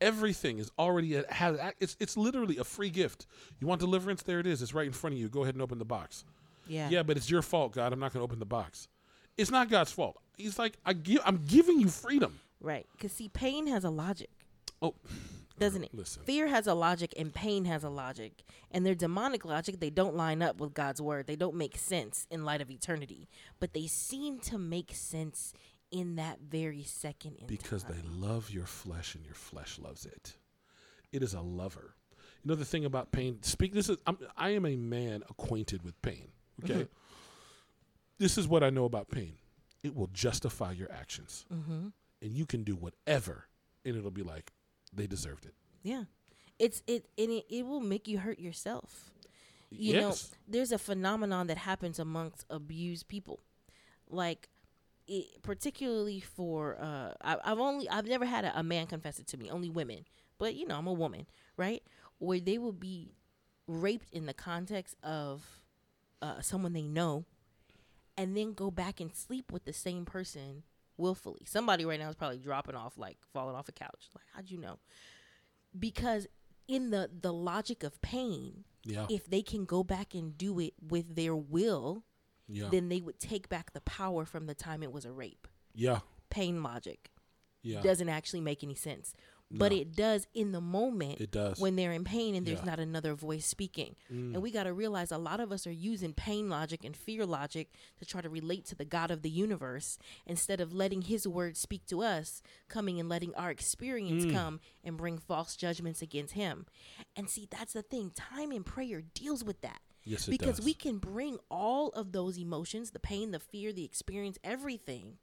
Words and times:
Everything 0.00 0.58
is 0.58 0.70
already 0.78 1.14
a- 1.16 1.32
has 1.32 1.58
it's 1.80 1.96
it's 2.00 2.16
literally 2.16 2.58
a 2.58 2.64
free 2.64 2.90
gift. 2.90 3.26
You 3.60 3.66
want 3.66 3.80
deliverance? 3.80 4.22
There 4.22 4.40
it 4.40 4.46
is. 4.46 4.60
It's 4.62 4.74
right 4.74 4.86
in 4.86 4.92
front 4.92 5.14
of 5.14 5.20
you. 5.20 5.28
Go 5.28 5.42
ahead 5.42 5.54
and 5.54 5.62
open 5.62 5.78
the 5.78 5.84
box. 5.84 6.24
Yeah. 6.66 6.88
Yeah, 6.90 7.02
but 7.02 7.16
it's 7.16 7.30
your 7.30 7.42
fault, 7.42 7.72
God. 7.72 7.92
I'm 7.92 8.00
not 8.00 8.12
going 8.12 8.20
to 8.20 8.24
open 8.24 8.38
the 8.38 8.46
box. 8.46 8.88
It's 9.36 9.50
not 9.50 9.68
God's 9.68 9.92
fault. 9.92 10.16
He's 10.36 10.58
like, 10.58 10.78
I 10.84 10.92
give, 10.94 11.20
I'm 11.24 11.44
giving 11.46 11.78
you 11.80 11.88
freedom. 11.88 12.38
Right. 12.60 12.86
Because, 12.92 13.12
see, 13.12 13.28
pain 13.28 13.66
has 13.66 13.84
a 13.84 13.90
logic, 13.90 14.30
Oh, 14.80 14.94
doesn't 15.58 15.84
it? 15.84 15.90
listen. 15.94 16.22
Fear 16.24 16.46
has 16.48 16.66
a 16.66 16.72
logic 16.74 17.12
and 17.18 17.34
pain 17.34 17.66
has 17.66 17.84
a 17.84 17.90
logic. 17.90 18.42
And 18.70 18.86
their 18.86 18.94
demonic 18.94 19.44
logic, 19.44 19.78
they 19.80 19.90
don't 19.90 20.16
line 20.16 20.40
up 20.40 20.58
with 20.58 20.72
God's 20.72 21.02
word. 21.02 21.26
They 21.26 21.36
don't 21.36 21.56
make 21.56 21.76
sense 21.76 22.26
in 22.30 22.44
light 22.44 22.62
of 22.62 22.70
eternity. 22.70 23.28
But 23.60 23.74
they 23.74 23.86
seem 23.86 24.38
to 24.40 24.56
make 24.58 24.94
sense 24.94 25.52
in 25.94 26.16
that 26.16 26.38
very 26.40 26.82
second 26.82 27.36
in 27.40 27.46
Because 27.46 27.84
they 27.84 28.00
love 28.04 28.50
your 28.50 28.66
flesh 28.66 29.14
and 29.14 29.24
your 29.24 29.34
flesh 29.34 29.78
loves 29.78 30.04
it. 30.04 30.36
It 31.12 31.22
is 31.22 31.32
a 31.34 31.40
lover. 31.40 31.94
You 32.42 32.48
know 32.50 32.54
the 32.56 32.64
thing 32.64 32.84
about 32.84 33.12
pain. 33.12 33.38
Speak. 33.42 33.72
This 33.72 33.88
is. 33.88 33.96
I'm, 34.06 34.18
I 34.36 34.50
am 34.50 34.66
a 34.66 34.76
man 34.76 35.22
acquainted 35.30 35.82
with 35.84 36.00
pain. 36.02 36.28
Okay. 36.62 36.82
Mhm. 36.82 36.88
This 38.18 38.36
is 38.38 38.46
what 38.48 38.62
I 38.62 38.70
know 38.70 38.84
about 38.84 39.08
pain. 39.10 39.34
It 39.82 39.94
will 39.94 40.08
justify 40.12 40.72
your 40.72 40.90
actions, 40.92 41.46
Mm-hmm. 41.52 41.88
and 42.22 42.32
you 42.32 42.46
can 42.46 42.64
do 42.64 42.74
whatever, 42.74 43.46
and 43.84 43.96
it'll 43.96 44.10
be 44.10 44.22
like 44.22 44.52
they 44.92 45.06
deserved 45.06 45.46
it. 45.46 45.54
Yeah. 45.82 46.04
It's 46.58 46.82
it 46.86 47.06
and 47.18 47.30
it, 47.30 47.44
it 47.48 47.66
will 47.66 47.80
make 47.80 48.06
you 48.08 48.18
hurt 48.18 48.38
yourself. 48.38 49.10
You 49.70 49.94
know, 49.94 50.08
yes. 50.08 50.30
there's 50.46 50.70
a 50.72 50.78
phenomenon 50.78 51.48
that 51.48 51.58
happens 51.58 51.98
amongst 51.98 52.44
abused 52.48 53.08
people 53.08 53.40
like 54.08 54.48
it, 55.06 55.42
particularly 55.42 56.20
for 56.20 56.78
uh 56.80 57.12
I, 57.22 57.36
i've 57.44 57.58
only 57.58 57.88
i've 57.88 58.06
never 58.06 58.24
had 58.24 58.44
a, 58.44 58.58
a 58.58 58.62
man 58.62 58.86
confess 58.86 59.18
it 59.18 59.26
to 59.28 59.36
me 59.36 59.50
only 59.50 59.70
women. 59.70 60.04
But 60.38 60.54
you 60.54 60.66
know 60.66 60.76
i'm 60.76 60.86
a 60.86 60.92
woman 60.92 61.26
right? 61.56 61.82
Where 62.18 62.40
they 62.40 62.58
will 62.58 62.72
be 62.72 63.12
raped 63.66 64.12
in 64.12 64.26
the 64.26 64.34
context 64.34 64.96
of 65.02 65.42
uh, 66.22 66.40
someone 66.40 66.72
they 66.72 66.86
know 66.86 67.24
and 68.16 68.36
then 68.36 68.52
go 68.52 68.70
back 68.70 69.00
and 69.00 69.14
sleep 69.14 69.52
with 69.52 69.64
the 69.64 69.72
same 69.72 70.04
person 70.04 70.62
willfully. 70.96 71.42
Somebody 71.44 71.84
right 71.84 71.98
now 71.98 72.08
is 72.08 72.14
probably 72.14 72.38
dropping 72.38 72.76
off 72.76 72.96
like 72.96 73.18
falling 73.32 73.56
off 73.56 73.68
a 73.68 73.72
couch. 73.72 74.08
Like 74.14 74.24
how'd 74.34 74.50
you 74.50 74.58
know? 74.58 74.78
Because 75.78 76.26
in 76.68 76.90
the 76.90 77.10
the 77.20 77.32
logic 77.32 77.82
of 77.82 78.00
pain 78.00 78.64
yeah. 78.84 79.06
if 79.10 79.28
they 79.28 79.42
can 79.42 79.64
go 79.64 79.82
back 79.82 80.14
and 80.14 80.36
do 80.38 80.58
it 80.60 80.74
with 80.86 81.14
their 81.14 81.34
will, 81.34 82.04
yeah. 82.48 82.68
then 82.70 82.88
they 82.88 83.00
would 83.00 83.18
take 83.18 83.48
back 83.48 83.72
the 83.72 83.80
power 83.82 84.24
from 84.24 84.46
the 84.46 84.54
time 84.54 84.82
it 84.82 84.92
was 84.92 85.04
a 85.04 85.12
rape. 85.12 85.46
yeah. 85.74 86.00
Pain 86.30 86.62
logic 86.64 87.10
Yeah. 87.62 87.80
doesn't 87.80 88.08
actually 88.08 88.40
make 88.40 88.64
any 88.64 88.74
sense. 88.74 89.14
But 89.50 89.70
No. 89.72 89.78
it 89.78 89.94
does 89.94 90.26
in 90.34 90.50
the 90.52 90.60
moment 90.60 91.20
It 91.20 91.30
does. 91.30 91.60
when 91.60 91.76
they're 91.76 91.92
in 91.92 92.02
pain 92.02 92.34
and 92.34 92.44
there's 92.44 92.58
Yeah. 92.60 92.64
not 92.64 92.80
another 92.80 93.14
voice 93.14 93.46
speaking. 93.46 93.94
Mm. 94.10 94.34
And 94.34 94.42
we 94.42 94.50
got 94.50 94.64
to 94.64 94.72
realize 94.72 95.12
a 95.12 95.18
lot 95.18 95.38
of 95.38 95.52
us 95.52 95.64
are 95.66 95.70
using 95.72 96.12
pain 96.12 96.48
logic 96.48 96.82
and 96.84 96.96
fear 96.96 97.24
logic 97.24 97.70
to 97.98 98.04
try 98.06 98.20
to 98.20 98.28
relate 98.28 98.64
to 98.66 98.74
the 98.74 98.86
God 98.86 99.10
of 99.12 99.22
the 99.22 99.30
universe 99.30 99.96
instead 100.26 100.60
of 100.60 100.72
letting 100.72 101.02
his 101.02 101.28
word 101.28 101.56
speak 101.56 101.86
to 101.86 102.02
us, 102.02 102.42
coming 102.68 102.98
and 102.98 103.08
letting 103.08 103.34
our 103.36 103.50
experience 103.50 104.24
Mm. 104.24 104.32
come 104.32 104.60
and 104.82 104.96
bring 104.96 105.18
false 105.18 105.54
judgments 105.54 106.02
against 106.02 106.34
him. 106.34 106.66
And 107.14 107.30
see, 107.30 107.46
that's 107.48 107.74
the 107.74 107.82
thing. 107.82 108.10
Time 108.10 108.50
in 108.50 108.64
prayer 108.64 109.02
deals 109.02 109.44
with 109.44 109.60
that 109.60 109.82
yes, 110.04 110.26
because 110.26 110.56
does. 110.56 110.64
we 110.64 110.74
can 110.74 110.98
bring 110.98 111.38
all 111.50 111.88
of 111.90 112.12
those 112.12 112.38
emotions 112.38 112.90
the 112.90 112.98
pain 112.98 113.30
the 113.30 113.40
fear 113.40 113.72
the 113.72 113.84
experience 113.84 114.38
everything 114.44 115.18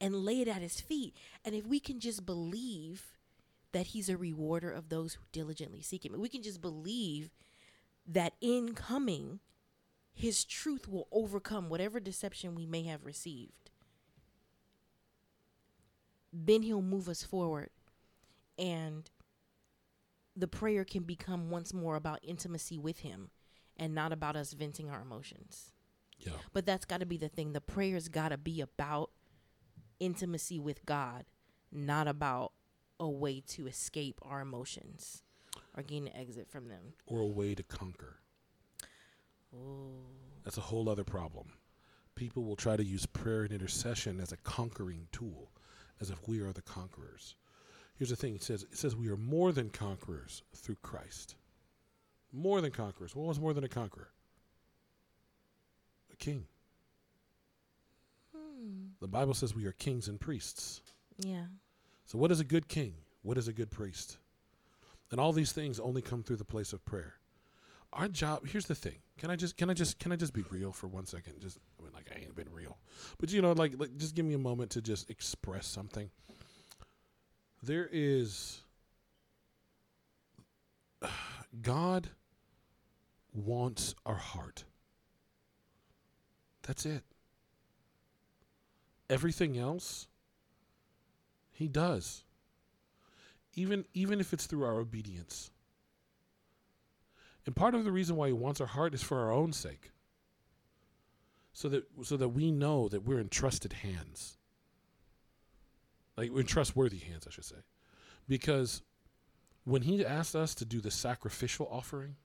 and 0.00 0.24
lay 0.24 0.40
it 0.40 0.48
at 0.48 0.62
his 0.62 0.80
feet. 0.80 1.14
And 1.44 1.54
if 1.54 1.66
we 1.66 1.78
can 1.78 2.00
just 2.00 2.26
believe 2.26 3.12
that 3.72 3.88
he's 3.88 4.08
a 4.08 4.16
rewarder 4.16 4.70
of 4.70 4.88
those 4.88 5.14
who 5.14 5.22
diligently 5.32 5.80
seek 5.80 6.04
him 6.04 6.18
we 6.20 6.28
can 6.28 6.42
just 6.42 6.60
believe 6.60 7.30
that 8.06 8.34
in 8.40 8.74
coming 8.74 9.40
his 10.12 10.44
truth 10.44 10.88
will 10.88 11.08
overcome 11.10 11.68
whatever 11.70 11.98
deception 11.98 12.54
we 12.54 12.66
may 12.66 12.82
have 12.82 13.06
received 13.06 13.70
then 16.32 16.62
he'll 16.62 16.82
move 16.82 17.08
us 17.08 17.22
forward. 17.22 17.70
And 18.58 19.10
the 20.34 20.48
prayer 20.48 20.84
can 20.84 21.02
become 21.02 21.50
once 21.50 21.74
more 21.74 21.96
about 21.96 22.20
intimacy 22.22 22.78
with 22.78 23.00
him 23.00 23.30
and 23.82 23.96
not 23.96 24.12
about 24.12 24.36
us 24.36 24.52
venting 24.52 24.88
our 24.88 25.02
emotions. 25.02 25.72
yeah. 26.20 26.34
But 26.52 26.64
that's 26.64 26.84
got 26.84 27.00
to 27.00 27.06
be 27.06 27.16
the 27.16 27.28
thing. 27.28 27.52
The 27.52 27.60
prayer's 27.60 28.08
got 28.08 28.28
to 28.28 28.38
be 28.38 28.60
about 28.60 29.10
intimacy 29.98 30.60
with 30.60 30.86
God, 30.86 31.24
not 31.72 32.06
about 32.06 32.52
a 33.00 33.08
way 33.08 33.40
to 33.48 33.66
escape 33.66 34.20
our 34.22 34.40
emotions 34.40 35.24
or 35.76 35.82
gain 35.82 36.06
an 36.06 36.14
exit 36.14 36.48
from 36.48 36.68
them. 36.68 36.94
Or 37.06 37.18
a 37.22 37.26
way 37.26 37.56
to 37.56 37.64
conquer. 37.64 38.20
Oh, 39.52 39.90
That's 40.44 40.58
a 40.58 40.62
whole 40.62 40.88
other 40.88 41.02
problem. 41.02 41.48
People 42.14 42.44
will 42.44 42.54
try 42.54 42.76
to 42.76 42.84
use 42.84 43.04
prayer 43.04 43.42
and 43.42 43.52
intercession 43.52 44.20
as 44.20 44.30
a 44.30 44.36
conquering 44.36 45.08
tool, 45.10 45.50
as 46.00 46.08
if 46.10 46.28
we 46.28 46.38
are 46.40 46.52
the 46.52 46.62
conquerors. 46.62 47.34
Here's 47.96 48.10
the 48.10 48.16
thing: 48.16 48.36
it 48.36 48.44
says 48.44 48.62
it 48.62 48.78
says 48.78 48.94
we 48.94 49.08
are 49.08 49.16
more 49.16 49.50
than 49.50 49.70
conquerors 49.70 50.42
through 50.54 50.76
Christ. 50.82 51.34
More 52.32 52.60
than 52.60 52.70
conquerors. 52.70 53.14
What 53.14 53.26
was 53.26 53.38
more 53.38 53.52
than 53.52 53.64
a 53.64 53.68
conqueror? 53.68 54.08
A 56.12 56.16
king. 56.16 56.46
hmm. 58.34 58.86
The 59.00 59.08
Bible 59.08 59.34
says 59.34 59.54
we 59.54 59.66
are 59.66 59.72
kings 59.72 60.08
and 60.08 60.20
priests. 60.20 60.80
yeah. 61.18 61.44
So, 62.04 62.18
what 62.18 62.30
is 62.30 62.40
a 62.40 62.44
good 62.44 62.68
king? 62.68 62.94
What 63.22 63.38
is 63.38 63.48
a 63.48 63.52
good 63.52 63.70
priest? 63.70 64.18
And 65.10 65.20
all 65.20 65.32
these 65.32 65.52
things 65.52 65.78
only 65.78 66.02
come 66.02 66.22
through 66.22 66.36
the 66.36 66.44
place 66.44 66.72
of 66.72 66.84
prayer. 66.84 67.14
Our 67.92 68.08
job. 68.08 68.46
Here's 68.46 68.66
the 68.66 68.74
thing. 68.74 68.96
Can 69.18 69.30
I 69.30 69.36
just 69.36 69.56
can 69.56 69.68
I 69.70 69.74
just 69.74 69.98
can 69.98 70.10
I 70.12 70.16
just 70.16 70.32
be 70.32 70.42
real 70.50 70.72
for 70.72 70.88
one 70.88 71.04
second? 71.06 71.40
Just 71.40 71.58
I 71.78 71.84
mean, 71.84 71.92
like 71.92 72.10
I 72.14 72.20
ain't 72.20 72.34
been 72.34 72.48
real, 72.50 72.78
but 73.18 73.30
you 73.30 73.42
know, 73.42 73.52
like, 73.52 73.74
like 73.78 73.96
just 73.98 74.14
give 74.14 74.24
me 74.24 74.34
a 74.34 74.38
moment 74.38 74.70
to 74.72 74.80
just 74.82 75.10
express 75.10 75.66
something. 75.66 76.10
There 77.62 77.88
is 77.92 78.62
God 81.62 82.08
wants 83.32 83.94
our 84.04 84.16
heart. 84.16 84.64
That's 86.62 86.86
it. 86.86 87.02
Everything 89.10 89.58
else 89.58 90.06
he 91.50 91.68
does. 91.68 92.24
Even 93.54 93.84
even 93.92 94.20
if 94.20 94.32
it's 94.32 94.46
through 94.46 94.64
our 94.64 94.78
obedience. 94.78 95.50
And 97.44 97.56
part 97.56 97.74
of 97.74 97.84
the 97.84 97.92
reason 97.92 98.16
why 98.16 98.28
he 98.28 98.32
wants 98.32 98.60
our 98.60 98.66
heart 98.66 98.94
is 98.94 99.02
for 99.02 99.18
our 99.20 99.32
own 99.32 99.52
sake. 99.52 99.90
So 101.52 101.68
that 101.68 101.84
so 102.02 102.16
that 102.16 102.30
we 102.30 102.50
know 102.50 102.88
that 102.88 103.04
we're 103.04 103.20
in 103.20 103.28
trusted 103.28 103.74
hands. 103.74 104.38
Like 106.16 106.30
in 106.30 106.46
trustworthy 106.46 106.98
hands, 106.98 107.26
I 107.26 107.30
should 107.30 107.44
say. 107.44 107.56
Because 108.28 108.82
when 109.64 109.82
he 109.82 110.04
asked 110.04 110.36
us 110.36 110.54
to 110.56 110.64
do 110.64 110.80
the 110.80 110.90
sacrificial 110.90 111.68
offering, 111.70 112.16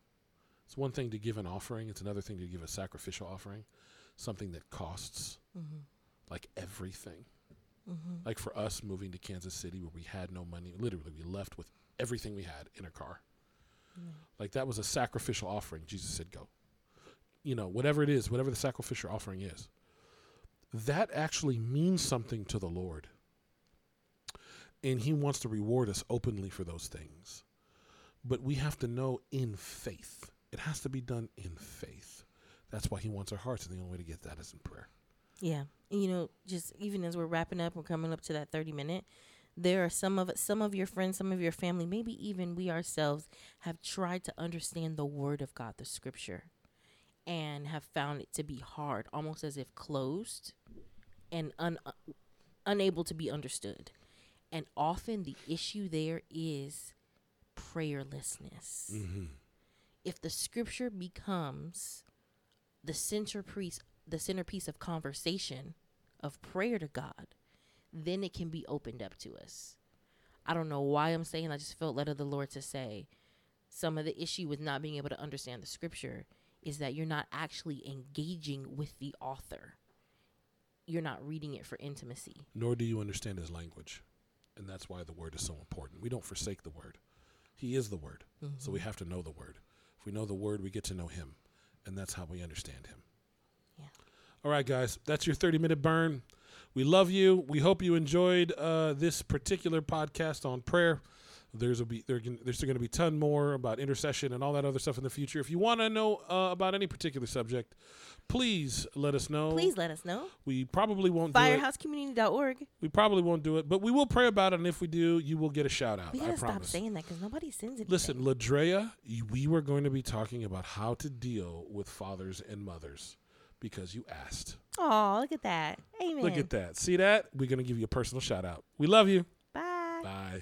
it's 0.67 0.77
one 0.77 0.91
thing 0.91 1.10
to 1.12 1.17
give 1.17 1.38
an 1.39 1.47
offering, 1.47 1.89
it's 1.89 2.01
another 2.01 2.21
thing 2.21 2.38
to 2.38 2.45
give 2.45 2.62
a 2.62 2.67
sacrificial 2.67 3.25
offering, 3.27 3.63
something 4.17 4.51
that 4.51 4.69
costs 4.69 5.39
Mm-hmm. 5.58 5.77
like 6.30 6.47
everything. 6.56 7.25
Mm-hmm. 7.89 8.17
Like 8.27 8.38
for 8.38 8.56
us 8.56 8.84
moving 8.84 9.12
to 9.13 9.17
Kansas 9.17 9.56
City 9.56 9.80
where 9.82 9.89
we 9.95 10.03
had 10.03 10.32
no 10.32 10.45
money, 10.45 10.75
literally 10.77 11.13
we 11.17 11.23
left 11.23 11.58
with 11.58 11.71
everything 11.97 12.36
we 12.36 12.43
had 12.43 12.69
in 12.75 12.86
a 12.86 12.91
car. 12.91 13.21
Like 14.39 14.51
that 14.51 14.67
was 14.67 14.77
a 14.77 14.84
sacrificial 14.84 15.47
offering. 15.47 15.82
Jesus 15.88 16.10
said, 16.12 16.30
"Go." 16.32 16.47
You 17.41 17.56
know, 17.56 17.67
whatever 17.67 18.03
it 18.03 18.10
is, 18.10 18.30
whatever 18.30 18.51
the 18.51 18.56
sacrificial 18.56 19.10
offering 19.10 19.41
is, 19.41 19.67
that 20.73 21.10
actually 21.13 21.58
means 21.58 22.03
something 22.03 22.45
to 22.45 22.60
the 22.60 22.67
Lord, 22.69 23.08
and 24.84 25.01
He 25.01 25.13
wants 25.13 25.39
to 25.39 25.47
reward 25.49 25.89
us 25.89 26.03
openly 26.10 26.49
for 26.51 26.63
those 26.63 26.88
things. 26.88 27.43
But 28.23 28.41
we 28.43 28.56
have 28.56 28.77
to 28.80 28.88
know 28.88 29.21
in 29.32 29.56
faith. 29.56 30.30
It 30.51 30.60
has 30.60 30.81
to 30.81 30.89
be 30.89 31.01
done 31.01 31.29
in 31.38 31.55
faith. 31.55 32.23
That's 32.71 32.89
why 32.89 32.99
He 32.99 33.10
wants 33.10 33.31
our 33.31 33.38
hearts, 33.38 33.65
and 33.65 33.75
the 33.75 33.79
only 33.81 33.91
way 33.91 33.97
to 33.97 34.03
get 34.03 34.23
that 34.23 34.39
is 34.39 34.53
in 34.53 34.60
prayer. 34.60 34.89
Yeah. 35.39 35.63
And, 35.91 36.01
you 36.01 36.10
know, 36.10 36.29
just 36.45 36.73
even 36.79 37.03
as 37.03 37.15
we're 37.15 37.25
wrapping 37.25 37.62
up, 37.62 37.75
we're 37.75 37.83
coming 37.83 38.12
up 38.12 38.21
to 38.21 38.33
that 38.33 38.51
30 38.51 38.71
minute. 38.71 39.05
There 39.55 39.83
are 39.83 39.89
some 39.89 40.19
of 40.19 40.31
some 40.36 40.62
of 40.62 40.75
your 40.75 40.86
friends, 40.86 41.17
some 41.17 41.31
of 41.31 41.41
your 41.41 41.51
family, 41.51 41.86
maybe 41.86 42.13
even 42.27 42.55
we 42.55 42.69
ourselves 42.69 43.27
have 43.60 43.81
tried 43.81 44.23
to 44.25 44.33
understand 44.38 44.97
the 44.97 45.05
word 45.05 45.41
of 45.41 45.53
God, 45.55 45.75
the 45.77 45.86
scripture, 45.86 46.43
and 47.25 47.67
have 47.67 47.83
found 47.83 48.21
it 48.21 48.31
to 48.33 48.43
be 48.43 48.60
hard, 48.60 49.07
almost 49.12 49.43
as 49.43 49.57
if 49.57 49.73
closed 49.73 50.53
and 51.31 51.53
un, 51.57 51.79
uh, 51.88 51.91
unable 52.67 53.03
to 53.05 53.15
be 53.15 53.31
understood. 53.31 53.91
And 54.51 54.67
often 54.77 55.23
the 55.23 55.36
issue 55.47 55.89
there 55.89 56.21
is 56.29 56.93
prayerlessness 57.55 58.91
Mm-hmm. 58.93 59.23
If 60.08 60.22
the 60.22 60.30
scripture 60.30 60.89
becomes 60.89 62.06
the 62.82 62.93
centerpiece 62.93 63.82
the 64.08 64.17
centerpiece 64.17 64.70
of 64.70 64.80
conversation 64.80 65.74
of 66.24 66.41
prayer 66.41 66.80
to 66.80 66.88
God, 66.88 67.36
then 67.91 68.24
it 68.24 68.34
can 68.34 68.48
be 68.48 68.65
opened 68.67 69.04
up 69.04 69.17
to 69.17 69.36
us. 69.36 69.76
I 70.46 70.54
don't 70.54 70.70
know 70.70 70.80
why 70.80 71.10
I'm 71.10 71.26
saying. 71.26 71.52
I 71.52 71.58
just 71.58 71.78
felt 71.78 71.98
led 71.98 72.08
of 72.08 72.15
the 72.15 72.24
Lord 72.24 72.50
to 72.52 72.62
say 72.62 73.10
some 73.67 73.98
of 73.98 74.06
the 74.06 74.20
issue 74.22 74.48
with 74.48 74.62
not 74.62 74.82
being 74.82 74.96
able 74.96 75.10
to 75.10 75.20
understand 75.20 75.62
the 75.62 75.67
scripture 75.67 76.26
is 76.62 76.78
that 76.78 76.93
you're 76.93 77.06
not 77.06 77.28
actually 77.34 77.86
engaging 77.86 78.78
with 78.78 78.98
the 79.00 79.13
author. 79.20 79.76
You're 80.86 81.02
not 81.02 81.28
reading 81.28 81.54
it 81.54 81.65
for 81.65 81.78
intimacy. 81.82 82.46
Nor 82.56 82.78
do 82.78 82.86
you 82.86 83.02
understand 83.02 83.39
his 83.39 83.52
language. 83.52 84.06
And 84.56 84.70
that's 84.70 84.88
why 84.88 85.04
the 85.04 85.12
word 85.12 85.36
is 85.36 85.41
so 85.41 85.56
important. 85.56 86.02
We 86.02 86.08
don't 86.08 86.24
forsake 86.24 86.63
the 86.63 86.70
word. 86.70 86.98
He 87.54 87.76
is 87.76 87.89
the 87.89 87.98
word. 87.98 88.24
Mm-hmm. 88.41 88.56
So 88.60 88.72
we 88.72 88.80
have 88.80 88.96
to 88.98 89.06
know 89.06 89.22
the 89.22 89.32
word. 89.32 89.58
We 90.08 90.13
know 90.13 90.24
the 90.24 90.34
word, 90.34 90.63
we 90.63 90.70
get 90.70 90.86
to 90.86 90.93
know 90.93 91.08
him. 91.08 91.36
And 91.86 91.98
that's 91.98 92.13
how 92.13 92.24
we 92.24 92.41
understand 92.41 92.88
him. 92.88 92.96
Yeah. 93.78 93.88
All 94.46 94.50
right, 94.50 94.65
guys. 94.65 95.00
That's 95.06 95.28
your 95.28 95.36
30 95.36 95.58
minute 95.58 95.82
burn. 95.82 96.22
We 96.74 96.86
love 96.86 97.12
you. 97.12 97.43
We 97.50 97.60
hope 97.60 97.82
you 97.82 97.93
enjoyed 97.93 98.54
uh, 98.54 98.93
this 98.93 99.22
particular 99.22 99.82
podcast 99.82 100.46
on 100.46 100.62
prayer. 100.62 101.02
There's 101.53 101.79
a 101.79 101.86
be 101.86 102.03
there 102.07 102.19
can, 102.19 102.39
there's 102.43 102.62
going 102.62 102.73
to 102.75 102.79
be 102.79 102.86
a 102.86 102.89
ton 102.89 103.17
more 103.17 103.53
about 103.53 103.79
intercession 103.79 104.33
and 104.33 104.43
all 104.43 104.53
that 104.53 104.65
other 104.65 104.79
stuff 104.79 104.97
in 104.97 105.03
the 105.03 105.10
future. 105.10 105.39
If 105.39 105.49
you 105.49 105.57
want 105.60 105.79
to 105.79 105.89
know 105.89 106.21
uh, 106.29 106.49
about 106.51 106.75
any 106.75 106.88
particular 106.88 107.25
subject, 107.25 107.73
please 108.27 108.86
let 108.95 109.15
us 109.15 109.29
know. 109.29 109.51
Please 109.51 109.77
let 109.77 109.89
us 109.89 110.03
know. 110.05 110.25
We 110.45 110.65
probably 110.65 111.10
won't 111.10 111.33
do 111.33 111.39
it. 111.39 111.60
Firehousecommunity.org. 111.60 112.67
We 112.81 112.89
probably 112.89 113.21
won't 113.21 113.43
do 113.43 113.57
it, 113.57 113.67
but 113.67 113.81
we 113.81 113.91
will 113.91 114.05
pray 114.05 114.27
about 114.27 114.53
it. 114.53 114.60
And 114.60 114.67
if 114.67 114.81
we 114.81 114.88
do, 114.88 115.19
you 115.19 115.38
will 115.38 115.49
get 115.49 115.65
a 115.65 115.69
shout 115.69 115.99
out. 115.99 116.13
We 116.13 116.19
I 116.19 116.25
gotta 116.25 116.38
stop 116.38 116.49
promise. 116.49 116.69
saying 116.69 116.93
that 116.93 117.05
because 117.05 117.21
nobody 117.21 117.49
sends 117.51 117.79
it. 117.79 117.89
Listen, 117.89 118.17
Ladrea, 118.17 118.91
we 119.31 119.47
were 119.47 119.62
going 119.62 119.83
to 119.86 119.89
be 119.89 120.01
talking 120.01 120.43
about 120.43 120.65
how 120.65 120.93
to 120.95 121.10
deal 121.10 121.65
with 121.69 121.89
fathers 121.89 122.41
and 122.47 122.63
mothers 122.63 123.17
because 123.60 123.95
you 123.95 124.05
asked. 124.25 124.57
Oh, 124.77 125.17
look 125.21 125.31
at 125.31 125.41
that. 125.43 125.79
Amen. 126.01 126.23
Look 126.23 126.38
at 126.38 126.49
that. 126.51 126.77
See 126.77 126.97
that? 126.97 127.27
We're 127.33 127.49
going 127.49 127.57
to 127.60 127.63
give 127.63 127.77
you 127.79 127.86
a 127.86 127.89
personal 127.89 128.21
shout 128.21 128.45
out. 128.45 128.63
We 128.77 128.86
love 128.88 129.07
you. 129.07 129.25
Bye. 129.53 130.01
Bye. 130.03 130.41